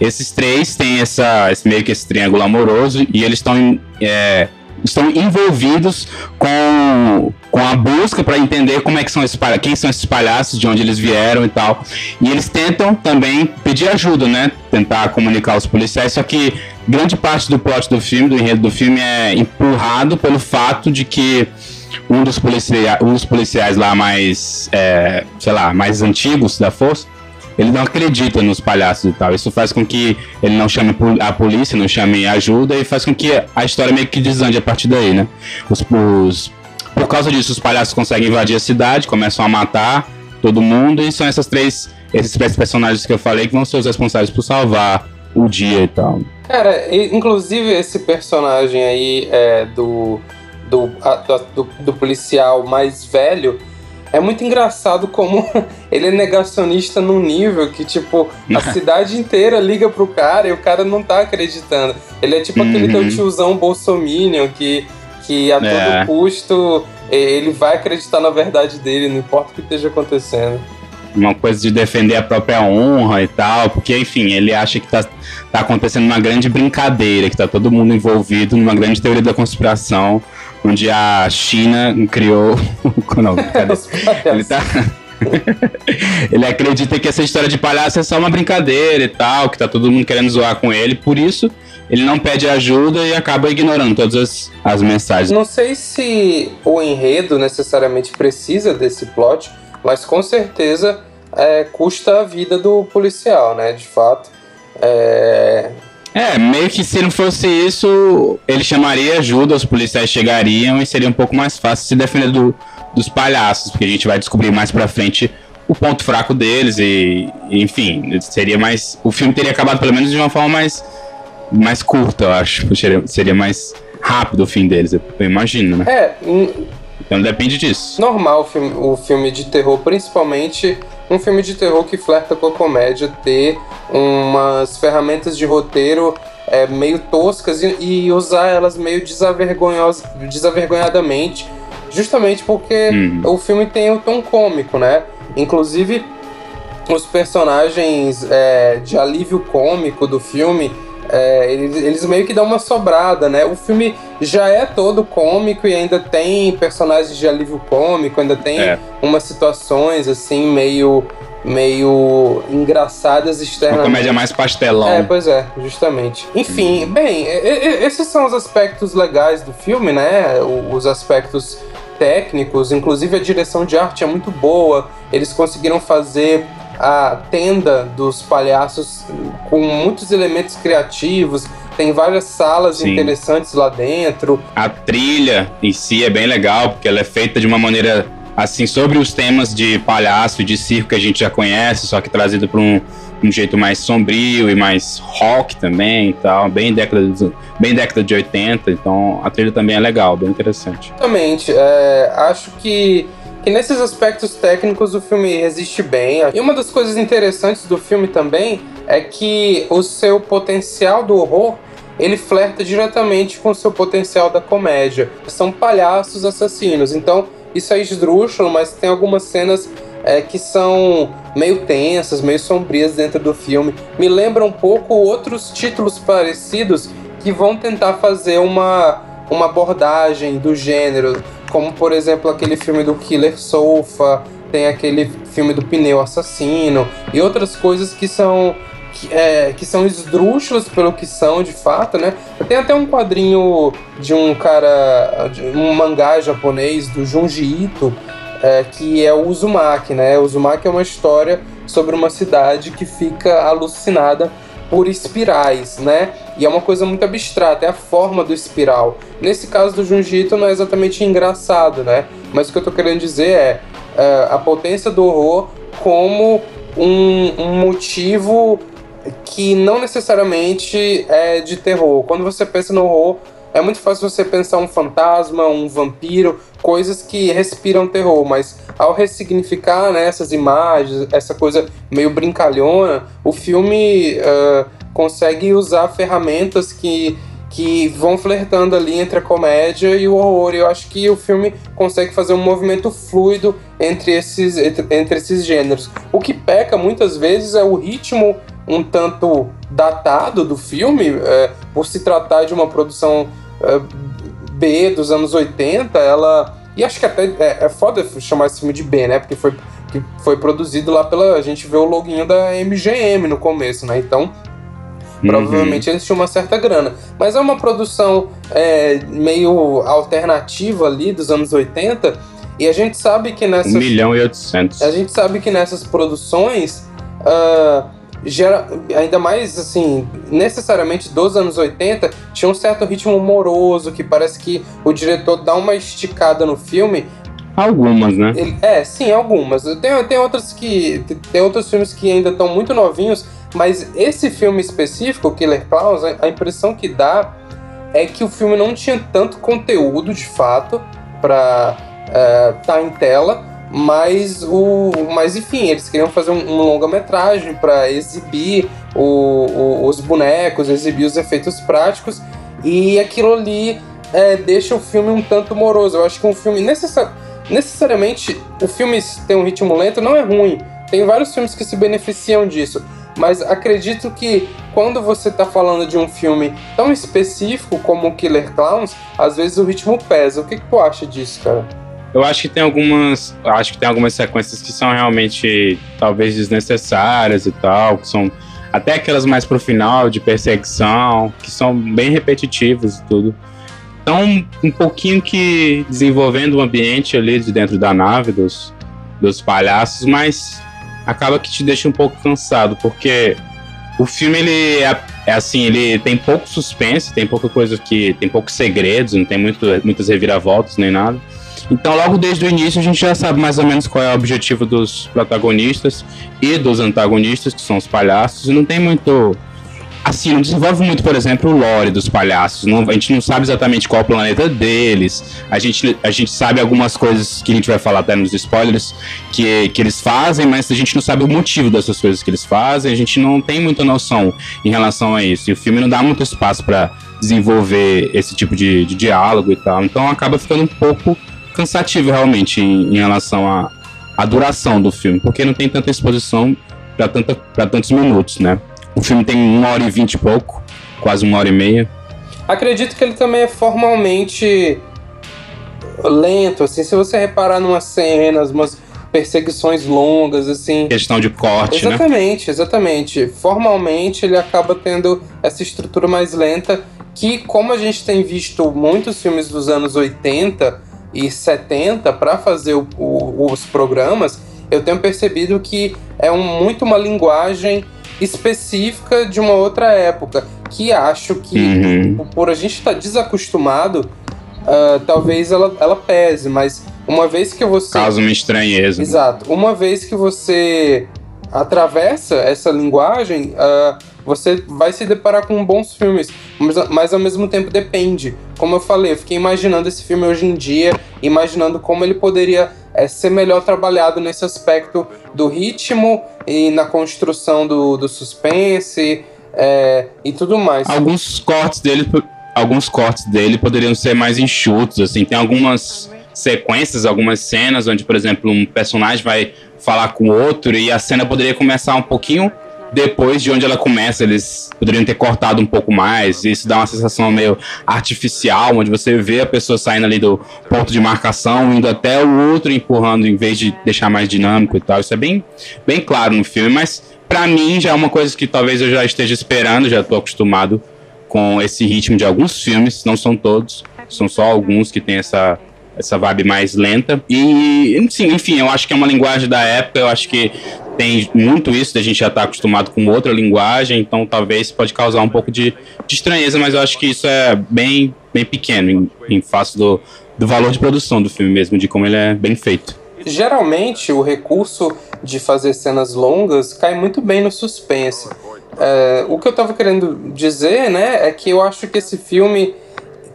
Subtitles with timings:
[0.00, 4.48] Esses três têm essa, esse, meio que esse triângulo amoroso e eles estão é,
[4.84, 6.06] estão envolvidos
[6.38, 10.58] com, com a busca para entender como é que são esses quem são esses palhaços,
[10.58, 11.82] de onde eles vieram e tal.
[12.20, 14.52] E eles tentam também pedir ajuda, né?
[14.70, 16.52] Tentar comunicar aos policiais, só que
[16.88, 21.04] grande parte do plot do filme, do enredo do filme é empurrado pelo fato de
[21.04, 21.48] que
[22.08, 27.06] um dos, policia um dos policiais lá mais, é, sei lá, mais antigos da força
[27.58, 29.34] ele não acredita nos palhaços e tal.
[29.34, 33.14] Isso faz com que ele não chame a polícia, não chame ajuda e faz com
[33.14, 35.26] que a história meio que desande a partir daí, né?
[35.70, 36.52] Os, os,
[36.94, 40.08] por causa disso, os palhaços conseguem invadir a cidade, começam a matar
[40.42, 43.78] todo mundo e são essas três, esses três personagens que eu falei que vão ser
[43.78, 46.20] os responsáveis por salvar o dia e tal.
[46.46, 50.20] Cara, inclusive esse personagem aí é, do,
[50.68, 50.90] do,
[51.54, 53.58] do, do policial mais velho
[54.12, 55.44] é muito engraçado como
[55.90, 60.58] ele é negacionista num nível que, tipo, a cidade inteira liga pro cara e o
[60.58, 61.96] cara não tá acreditando.
[62.22, 62.68] Ele é tipo uhum.
[62.68, 63.08] aquele teu uhum.
[63.08, 64.86] tiozão bolsominion que,
[65.26, 65.60] que a é.
[65.60, 70.60] todo custo ele vai acreditar na verdade dele, não importa o que esteja acontecendo
[71.14, 75.04] uma coisa de defender a própria honra e tal, porque, enfim, ele acha que tá,
[75.52, 80.22] tá acontecendo uma grande brincadeira, que tá todo mundo envolvido numa grande teoria da conspiração
[80.64, 82.56] onde a China criou.
[83.16, 83.36] Não,
[84.32, 84.62] ele tá.
[86.32, 89.68] ele acredita que essa história de palhaço é só uma brincadeira e tal, que tá
[89.68, 91.50] todo mundo querendo zoar com ele, por isso
[91.88, 95.30] ele não pede ajuda e acaba ignorando todas as, as mensagens.
[95.30, 99.50] Não sei se o enredo necessariamente precisa desse plot,
[99.84, 101.00] mas com certeza
[101.36, 103.72] é, custa a vida do policial, né?
[103.72, 104.30] De fato.
[104.80, 105.70] É,
[106.14, 111.08] é, meio que se não fosse isso, ele chamaria ajuda, os policiais chegariam e seria
[111.08, 112.54] um pouco mais fácil se defender do,
[112.94, 115.28] dos palhaços, porque a gente vai descobrir mais pra frente
[115.66, 118.96] o ponto fraco deles e, enfim, seria mais.
[119.02, 120.84] O filme teria acabado pelo menos de uma forma mais,
[121.50, 122.74] mais curta, eu acho.
[122.76, 125.84] Seria, seria mais rápido o fim deles, eu imagino, né?
[125.88, 126.14] É,
[127.06, 128.00] então depende disso.
[128.00, 130.78] Normal o filme, o filme de terror, principalmente
[131.10, 133.58] um filme de terror que flerta com a comédia, ter
[133.92, 136.14] umas ferramentas de roteiro
[136.46, 141.46] é, meio toscas e, e, usar elas meio desavergonhadamente,
[141.90, 143.22] justamente porque uhum.
[143.24, 145.02] o filme tem o tom cômico, né?
[145.36, 146.04] Inclusive,
[146.88, 150.70] os personagens é, de alívio cômico do filme
[151.08, 153.44] é, eles, eles, meio que dão uma sobrada, né?
[153.44, 158.60] O filme já é todo cômico e ainda tem personagens de alívio cômico, ainda tem
[158.60, 158.78] é.
[159.02, 161.04] umas situações assim meio
[161.44, 163.80] meio engraçadas externamente.
[163.80, 164.88] Uma comédia mais pastelão.
[164.88, 166.26] É, pois é, justamente.
[166.34, 170.40] Enfim, bem, esses são os aspectos legais do filme, né?
[170.72, 171.58] Os aspectos
[171.98, 174.88] técnicos, inclusive a direção de arte é muito boa.
[175.12, 176.46] Eles conseguiram fazer
[176.78, 179.04] a tenda dos palhaços
[179.48, 181.46] com muitos elementos criativos.
[181.76, 182.92] Tem várias salas Sim.
[182.92, 184.40] interessantes lá dentro.
[184.54, 188.06] A trilha em si é bem legal, porque ela é feita de uma maneira
[188.36, 192.00] assim sobre os temas de palhaço e de circo que a gente já conhece, só
[192.00, 192.80] que trazido para um,
[193.22, 198.02] um jeito mais sombrio e mais rock também e tal, bem década de, bem década
[198.02, 200.92] de 80, então a trilha também é legal, bem interessante.
[200.96, 203.08] Exatamente, é, acho que
[203.44, 206.22] que nesses aspectos técnicos o filme resiste bem.
[206.32, 211.56] E uma das coisas interessantes do filme também é que o seu potencial do horror
[211.98, 215.10] ele flerta diretamente com o seu potencial da comédia.
[215.28, 219.68] São palhaços assassinos, então isso é esdrúxulo, mas tem algumas cenas
[220.02, 223.74] é, que são meio tensas, meio sombrias dentro do filme.
[223.98, 226.88] Me lembra um pouco outros títulos parecidos
[227.20, 231.22] que vão tentar fazer uma, uma abordagem do gênero
[231.54, 237.20] como por exemplo aquele filme do Killer Sofa, tem aquele filme do Pneu Assassino e
[237.20, 238.56] outras coisas que são
[238.92, 242.12] que, é, que são esdrúxulas pelo que são de fato, né?
[242.48, 247.94] Tem até um quadrinho de um cara, de um mangá japonês do Junji Ito,
[248.42, 250.18] é, que é o Uzumaki, né?
[250.18, 254.30] O Uzumaki é uma história sobre uma cidade que fica alucinada
[254.68, 256.12] por espirais, né?
[256.36, 258.98] E é uma coisa muito abstrata, é a forma do espiral.
[259.20, 262.06] Nesse caso do Junjito não é exatamente engraçado, né?
[262.32, 263.60] Mas o que eu tô querendo dizer é
[263.96, 265.48] uh, a potência do horror
[265.80, 266.42] como
[266.76, 268.58] um, um motivo
[269.24, 272.02] que não necessariamente é de terror.
[272.04, 273.16] Quando você pensa no horror,
[273.52, 278.92] é muito fácil você pensar um fantasma, um vampiro, coisas que respiram terror, mas ao
[278.92, 287.18] ressignificar né, essas imagens, essa coisa meio brincalhona, o filme uh, consegue usar ferramentas que,
[287.50, 290.54] que vão flertando ali entre a comédia e o horror.
[290.54, 295.44] Eu acho que o filme consegue fazer um movimento fluido entre esses, entre, entre esses
[295.44, 295.90] gêneros.
[296.12, 301.86] O que peca muitas vezes é o ritmo um tanto datado do filme, é, por
[301.86, 303.28] se tratar de uma produção
[303.60, 303.80] é,
[304.52, 306.56] B dos anos 80, ela.
[306.76, 309.18] E acho que até é, é foda chamar esse filme de B, né?
[309.18, 309.52] Porque foi,
[309.92, 311.34] que foi produzido lá pela.
[311.34, 313.98] A gente vê o loginho da MGM no começo, né?
[313.98, 314.32] Então.
[315.24, 315.28] Uhum.
[315.28, 316.94] Provavelmente eles tinham uma certa grana.
[317.18, 322.18] Mas é uma produção é, meio alternativa ali dos anos 80.
[322.58, 323.74] E a gente sabe que nessas.
[323.74, 324.82] 1 milhão e 800.
[324.82, 326.86] A gente sabe que nessas produções.
[327.20, 327.88] Uh,
[328.24, 334.38] gera, ainda mais assim, necessariamente dos anos 80, tinha um certo ritmo moroso que parece
[334.38, 337.06] que o diretor dá uma esticada no filme.
[337.56, 338.32] Algumas, né?
[338.34, 339.62] Ele, é, sim, algumas.
[339.80, 341.04] Tem, tem outras que.
[341.30, 346.28] Tem outros filmes que ainda estão muito novinhos, mas esse filme específico, Killer Clowns, a
[346.28, 347.34] impressão que dá
[347.92, 350.80] é que o filme não tinha tanto conteúdo de fato
[351.20, 356.56] para estar uh, tá em tela mas o mas enfim eles queriam fazer um, um
[356.56, 362.20] longa-metragem para exibir o, o, os bonecos exibir os efeitos práticos
[362.62, 363.80] e aquilo ali
[364.14, 365.96] é, deixa o filme um tanto moroso.
[365.96, 367.12] Eu acho que um filme necessar,
[367.50, 370.60] necessariamente o filme tem um ritmo lento não é ruim.
[370.88, 372.82] Tem vários filmes que se beneficiam disso
[373.16, 378.94] mas acredito que quando você está falando de um filme tão específico como Killer Clowns,
[379.16, 380.40] às vezes o ritmo pesa.
[380.40, 381.64] O que, que tu acha disso, cara?
[382.12, 383.36] Eu acho que tem algumas.
[383.44, 388.30] Acho que tem algumas sequências que são realmente talvez desnecessárias e tal, que são
[388.72, 393.34] até aquelas mais pro final de perseguição, que são bem repetitivas e tudo.
[394.02, 398.74] Então, um pouquinho que desenvolvendo o ambiente ali de dentro da nave dos,
[399.20, 400.62] dos palhaços, mas
[401.06, 403.36] acaba que te deixa um pouco cansado, porque
[403.98, 408.28] o filme ele é, é, assim, ele tem pouco suspense, tem pouca coisa que tem
[408.28, 411.20] poucos segredos, não tem muito, muitas reviravoltas nem nada.
[411.70, 414.14] Então, logo desde o início, a gente já sabe mais ou menos qual é o
[414.14, 416.04] objetivo dos protagonistas
[416.42, 419.34] e dos antagonistas, que são os palhaços, e não tem muito
[420.04, 422.64] assim, não desenvolve muito, por exemplo, o lore dos palhaços.
[422.64, 425.24] Não, a gente não sabe exatamente qual é o planeta deles.
[425.50, 428.94] A gente, a gente sabe algumas coisas que a gente vai falar até nos spoilers
[429.32, 432.44] que, que eles fazem, mas a gente não sabe o motivo dessas coisas que eles
[432.44, 432.92] fazem.
[432.92, 435.48] A gente não tem muita noção em relação a isso.
[435.48, 439.56] E o filme não dá muito espaço para desenvolver esse tipo de, de, diálogo e
[439.56, 439.82] tal.
[439.82, 441.16] Então acaba ficando um pouco
[441.54, 443.70] cansativo realmente em, em relação à
[444.18, 446.54] a, a duração do filme, porque não tem tanta exposição
[446.96, 448.58] para tantos minutos, né?
[448.94, 450.62] O filme tem uma hora e vinte e pouco,
[451.00, 451.88] quase uma hora e meia.
[452.46, 454.78] Acredito que ele também é formalmente
[456.02, 458.78] lento, assim, se você reparar numas cenas, umas
[459.10, 460.88] perseguições longas, assim.
[460.88, 461.94] Questão de corte, exatamente, né?
[461.94, 463.26] Exatamente, exatamente.
[463.28, 466.82] Formalmente ele acaba tendo essa estrutura mais lenta,
[467.14, 470.82] que como a gente tem visto muitos filmes dos anos 80
[471.14, 476.84] e 70 para fazer o, o, os programas, eu tenho percebido que é um, muito
[476.84, 477.84] uma linguagem
[478.20, 482.26] específica de uma outra época, que acho que uhum.
[482.34, 484.08] por a gente estar tá desacostumado,
[484.62, 487.92] uh, talvez ela, ela pese, mas uma vez que você.
[487.92, 489.00] Causa uma estranheza.
[489.00, 489.52] Exato.
[489.52, 491.06] Uma vez que você
[491.52, 497.46] atravessa essa linguagem, uh, você vai se deparar com bons filmes, mas, mas ao mesmo
[497.46, 498.34] tempo depende.
[498.58, 502.72] Como eu falei, eu fiquei imaginando esse filme hoje em dia, imaginando como ele poderia
[502.94, 510.06] é, ser melhor trabalhado nesse aspecto do ritmo e na construção do, do suspense é,
[510.24, 510.88] e tudo mais.
[510.88, 512.08] Alguns cortes dele,
[512.54, 518.16] alguns cortes dele poderiam ser mais enxutos, assim, tem algumas sequências, algumas cenas onde, por
[518.16, 522.50] exemplo, um personagem vai falar com outro e a cena poderia começar um pouquinho
[522.94, 526.44] depois de onde ela começa, eles poderiam ter cortado um pouco mais.
[526.44, 530.92] Isso dá uma sensação meio artificial, onde você vê a pessoa saindo ali do ponto
[530.92, 535.00] de marcação, indo até o outro empurrando, em vez de deixar mais dinâmico e tal.
[535.00, 535.44] Isso é bem,
[535.86, 539.04] bem claro no filme, mas para mim já é uma coisa que talvez eu já
[539.04, 540.80] esteja esperando, já estou acostumado
[541.28, 545.58] com esse ritmo de alguns filmes, não são todos, são só alguns que tem essa
[545.96, 547.22] essa vibe mais lenta.
[547.28, 550.50] E, enfim, eu acho que é uma linguagem da época, eu acho que
[550.96, 554.94] tem muito isso, da gente já estar tá acostumado com outra linguagem, então talvez pode
[554.94, 555.74] causar um pouco de,
[556.06, 560.00] de estranheza, mas eu acho que isso é bem, bem pequeno em, em face do,
[560.38, 562.96] do valor de produção do filme mesmo, de como ele é bem feito.
[563.26, 568.28] Geralmente, o recurso de fazer cenas longas cai muito bem no suspense.
[568.78, 572.74] É, o que eu estava querendo dizer, né, é que eu acho que esse filme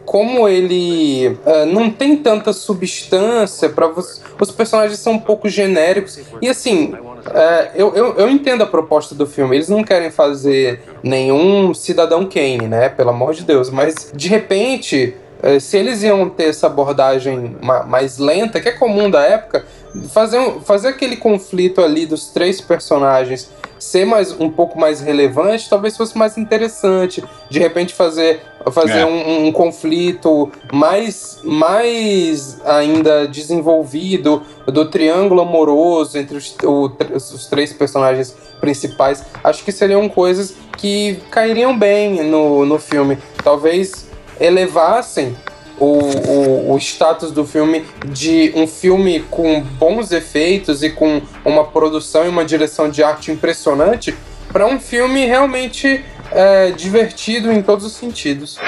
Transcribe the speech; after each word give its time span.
como 0.04 0.48
ele 0.48 1.28
uh, 1.28 1.66
não 1.66 1.90
tem 1.90 2.16
tanta 2.16 2.52
substância 2.52 3.68
para 3.68 3.88
os 3.88 4.50
personagens 4.56 4.98
são 4.98 5.14
um 5.14 5.18
pouco 5.18 5.48
genéricos. 5.48 6.18
E 6.40 6.48
assim 6.48 6.92
uh, 6.94 7.70
eu, 7.74 7.94
eu, 7.94 8.14
eu, 8.16 8.28
entendo 8.28 8.62
a 8.62 8.66
proposta 8.66 9.14
do 9.14 9.26
filme. 9.26 9.56
Eles 9.56 9.68
não 9.68 9.84
querem 9.84 10.10
fazer 10.10 10.80
nenhum 11.02 11.72
cidadão 11.74 12.26
Kane 12.26 12.66
né? 12.68 12.88
Pelo 12.88 13.10
amor 13.10 13.34
de 13.34 13.44
Deus. 13.44 13.70
Mas 13.70 14.10
de 14.14 14.28
repente 14.28 15.14
uh, 15.42 15.60
se 15.60 15.76
eles 15.76 16.02
iam 16.02 16.28
ter 16.28 16.44
essa 16.44 16.66
abordagem 16.66 17.56
mais 17.86 18.18
lenta 18.18 18.60
que 18.60 18.68
é 18.68 18.72
comum 18.72 19.10
da 19.10 19.22
época 19.22 19.64
fazer, 20.08 20.40
fazer 20.64 20.88
aquele 20.88 21.16
conflito 21.16 21.80
ali 21.80 22.06
dos 22.06 22.26
três 22.26 22.60
personagens 22.60 23.50
ser 23.80 24.04
mais 24.04 24.38
um 24.38 24.50
pouco 24.50 24.78
mais 24.78 25.00
relevante, 25.00 25.68
talvez 25.68 25.96
fosse 25.96 26.16
mais 26.16 26.36
interessante. 26.36 27.24
De 27.48 27.58
repente 27.58 27.94
fazer, 27.94 28.42
fazer 28.70 29.00
é. 29.00 29.06
um, 29.06 29.46
um, 29.46 29.52
conflito 29.52 30.50
mais, 30.72 31.40
mais 31.42 32.60
ainda 32.64 33.26
desenvolvido 33.26 34.42
do 34.66 34.84
triângulo 34.90 35.40
amoroso 35.40 36.18
entre 36.18 36.36
os, 36.36 36.54
o, 36.62 36.90
os 37.14 37.46
três 37.46 37.72
personagens 37.72 38.34
principais. 38.60 39.24
Acho 39.42 39.64
que 39.64 39.72
seriam 39.72 40.08
coisas 40.08 40.54
que 40.76 41.18
cairiam 41.30 41.78
bem 41.78 42.22
no, 42.22 42.66
no 42.66 42.78
filme. 42.78 43.18
Talvez 43.42 44.08
elevassem 44.38 45.36
o, 45.78 45.98
o, 45.98 46.74
o 46.74 46.78
status 46.78 47.32
do 47.32 47.46
filme 47.46 47.84
de 48.06 48.52
um 48.54 48.66
filme 48.66 49.20
com 49.30 49.62
bons 49.62 50.12
efeitos 50.12 50.82
e 50.82 50.90
com 50.90 51.22
uma 51.44 51.64
produção 51.64 52.26
e 52.26 52.28
uma 52.28 52.44
direção 52.44 52.90
de 52.90 53.02
arte 53.02 53.32
impressionante 53.32 54.14
para 54.52 54.66
um 54.66 54.78
filme 54.78 55.24
realmente 55.24 56.04
é, 56.32 56.70
divertido 56.72 57.52
em 57.52 57.62
todos 57.62 57.84
os 57.84 57.92
sentidos. 57.92 58.58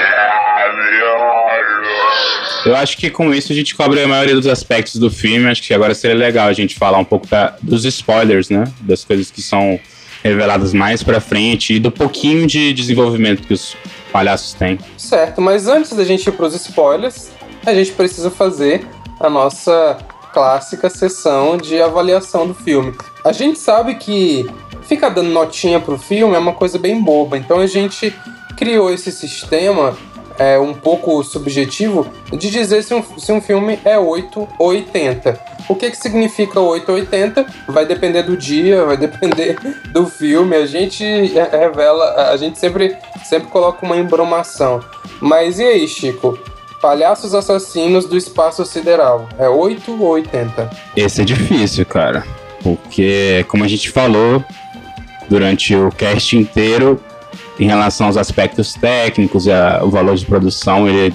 Eu 2.65 2.77
acho 2.77 2.97
que 2.97 3.11
com 3.11 3.35
isso 3.35 3.53
a 3.53 3.55
gente 3.55 3.75
cobre 3.75 4.01
a 4.03 4.07
maioria 4.07 4.35
dos 4.35 4.47
aspectos 4.47 4.97
do 4.97 5.11
filme. 5.11 5.51
Acho 5.51 5.63
que 5.63 5.75
agora 5.75 5.95
seria 5.95 6.17
legal 6.17 6.49
a 6.49 6.53
gente 6.53 6.77
falar 6.77 6.99
um 6.99 7.05
pouco 7.05 7.27
da, 7.27 7.57
dos 7.61 7.85
spoilers, 7.85 8.51
né? 8.51 8.65
Das 8.81 9.05
coisas 9.05 9.31
que 9.31 9.43
são 9.43 9.81
reveladas 10.23 10.73
mais 10.73 11.03
pra 11.03 11.21
frente 11.21 11.75
e 11.75 11.81
do 11.81 11.91
pouquinho 11.91 12.47
de 12.47 12.73
desenvolvimento 12.73 13.43
que 13.43 13.53
os 13.53 13.77
palhaços 14.13 14.53
têm. 14.55 14.79
Certo, 14.97 15.41
mas 15.41 15.67
antes 15.67 15.93
da 15.93 16.05
gente 16.05 16.29
ir 16.29 16.33
pros 16.33 16.55
spoilers, 16.55 17.31
a 17.67 17.75
gente 17.75 17.91
precisa 17.93 18.31
fazer 18.31 18.87
a 19.19 19.29
nossa 19.29 19.99
clássica 20.33 20.89
sessão 20.89 21.57
de 21.57 21.81
avaliação 21.81 22.47
do 22.47 22.55
filme. 22.55 22.95
A 23.25 23.33
gente 23.33 23.59
sabe 23.59 23.97
que 23.97 24.47
ficar 24.95 25.09
dando 25.09 25.31
notinha 25.31 25.81
pro 25.81 25.97
filme 25.97 26.35
é 26.35 26.39
uma 26.39 26.53
coisa 26.53 26.79
bem 26.79 27.01
boba, 27.03 27.39
então 27.39 27.59
a 27.59 27.67
gente 27.67 28.15
criou 28.55 28.93
esse 28.93 29.11
sistema 29.11 29.97
é, 30.39 30.59
um 30.59 30.75
pouco 30.75 31.25
subjetivo 31.25 32.07
de 32.31 32.51
dizer 32.51 32.83
se 32.83 32.93
um, 32.93 33.03
se 33.03 33.33
um 33.33 33.41
filme 33.41 33.79
é 33.87 33.99
8 33.99 34.49
ou 34.59 34.69
80. 34.69 35.41
O 35.67 35.75
que, 35.75 35.91
que 35.91 35.97
significa 35.97 36.61
8 36.61 36.89
ou 36.91 36.97
80? 36.97 37.47
Vai 37.69 37.87
depender 37.87 38.23
do 38.23 38.37
dia, 38.37 38.85
vai 38.85 38.99
depender 38.99 39.57
do 39.93 40.07
filme. 40.07 40.57
A 40.57 40.67
gente 40.67 41.03
revela, 41.51 42.31
a 42.31 42.37
gente 42.37 42.59
sempre, 42.59 42.95
sempre 43.25 43.49
coloca 43.49 43.87
uma 43.87 43.97
embromação. 43.97 44.81
Mas 45.21 45.59
e 45.59 45.65
aí, 45.65 45.89
Chico? 45.89 46.39
Palhaços 46.83 47.35
Assassinos 47.35 48.05
do 48.05 48.17
Espaço 48.17 48.67
Sideral. 48.67 49.27
É 49.39 49.49
8 49.49 49.93
ou 49.93 50.09
80? 50.11 50.69
Esse 50.95 51.23
é 51.23 51.25
difícil, 51.25 51.87
cara. 51.87 52.25
Porque, 52.63 53.45
como 53.49 53.65
a 53.65 53.69
gente 53.69 53.91
falou 53.91 54.45
durante 55.29 55.75
o 55.75 55.91
cast 55.91 56.37
inteiro, 56.37 57.01
em 57.59 57.67
relação 57.67 58.07
aos 58.07 58.17
aspectos 58.17 58.75
técnicos 58.75 59.47
e 59.47 59.53
a, 59.53 59.81
o 59.83 59.91
valor 59.91 60.17
de 60.17 60.25
produção, 60.25 60.89
ele, 60.89 61.15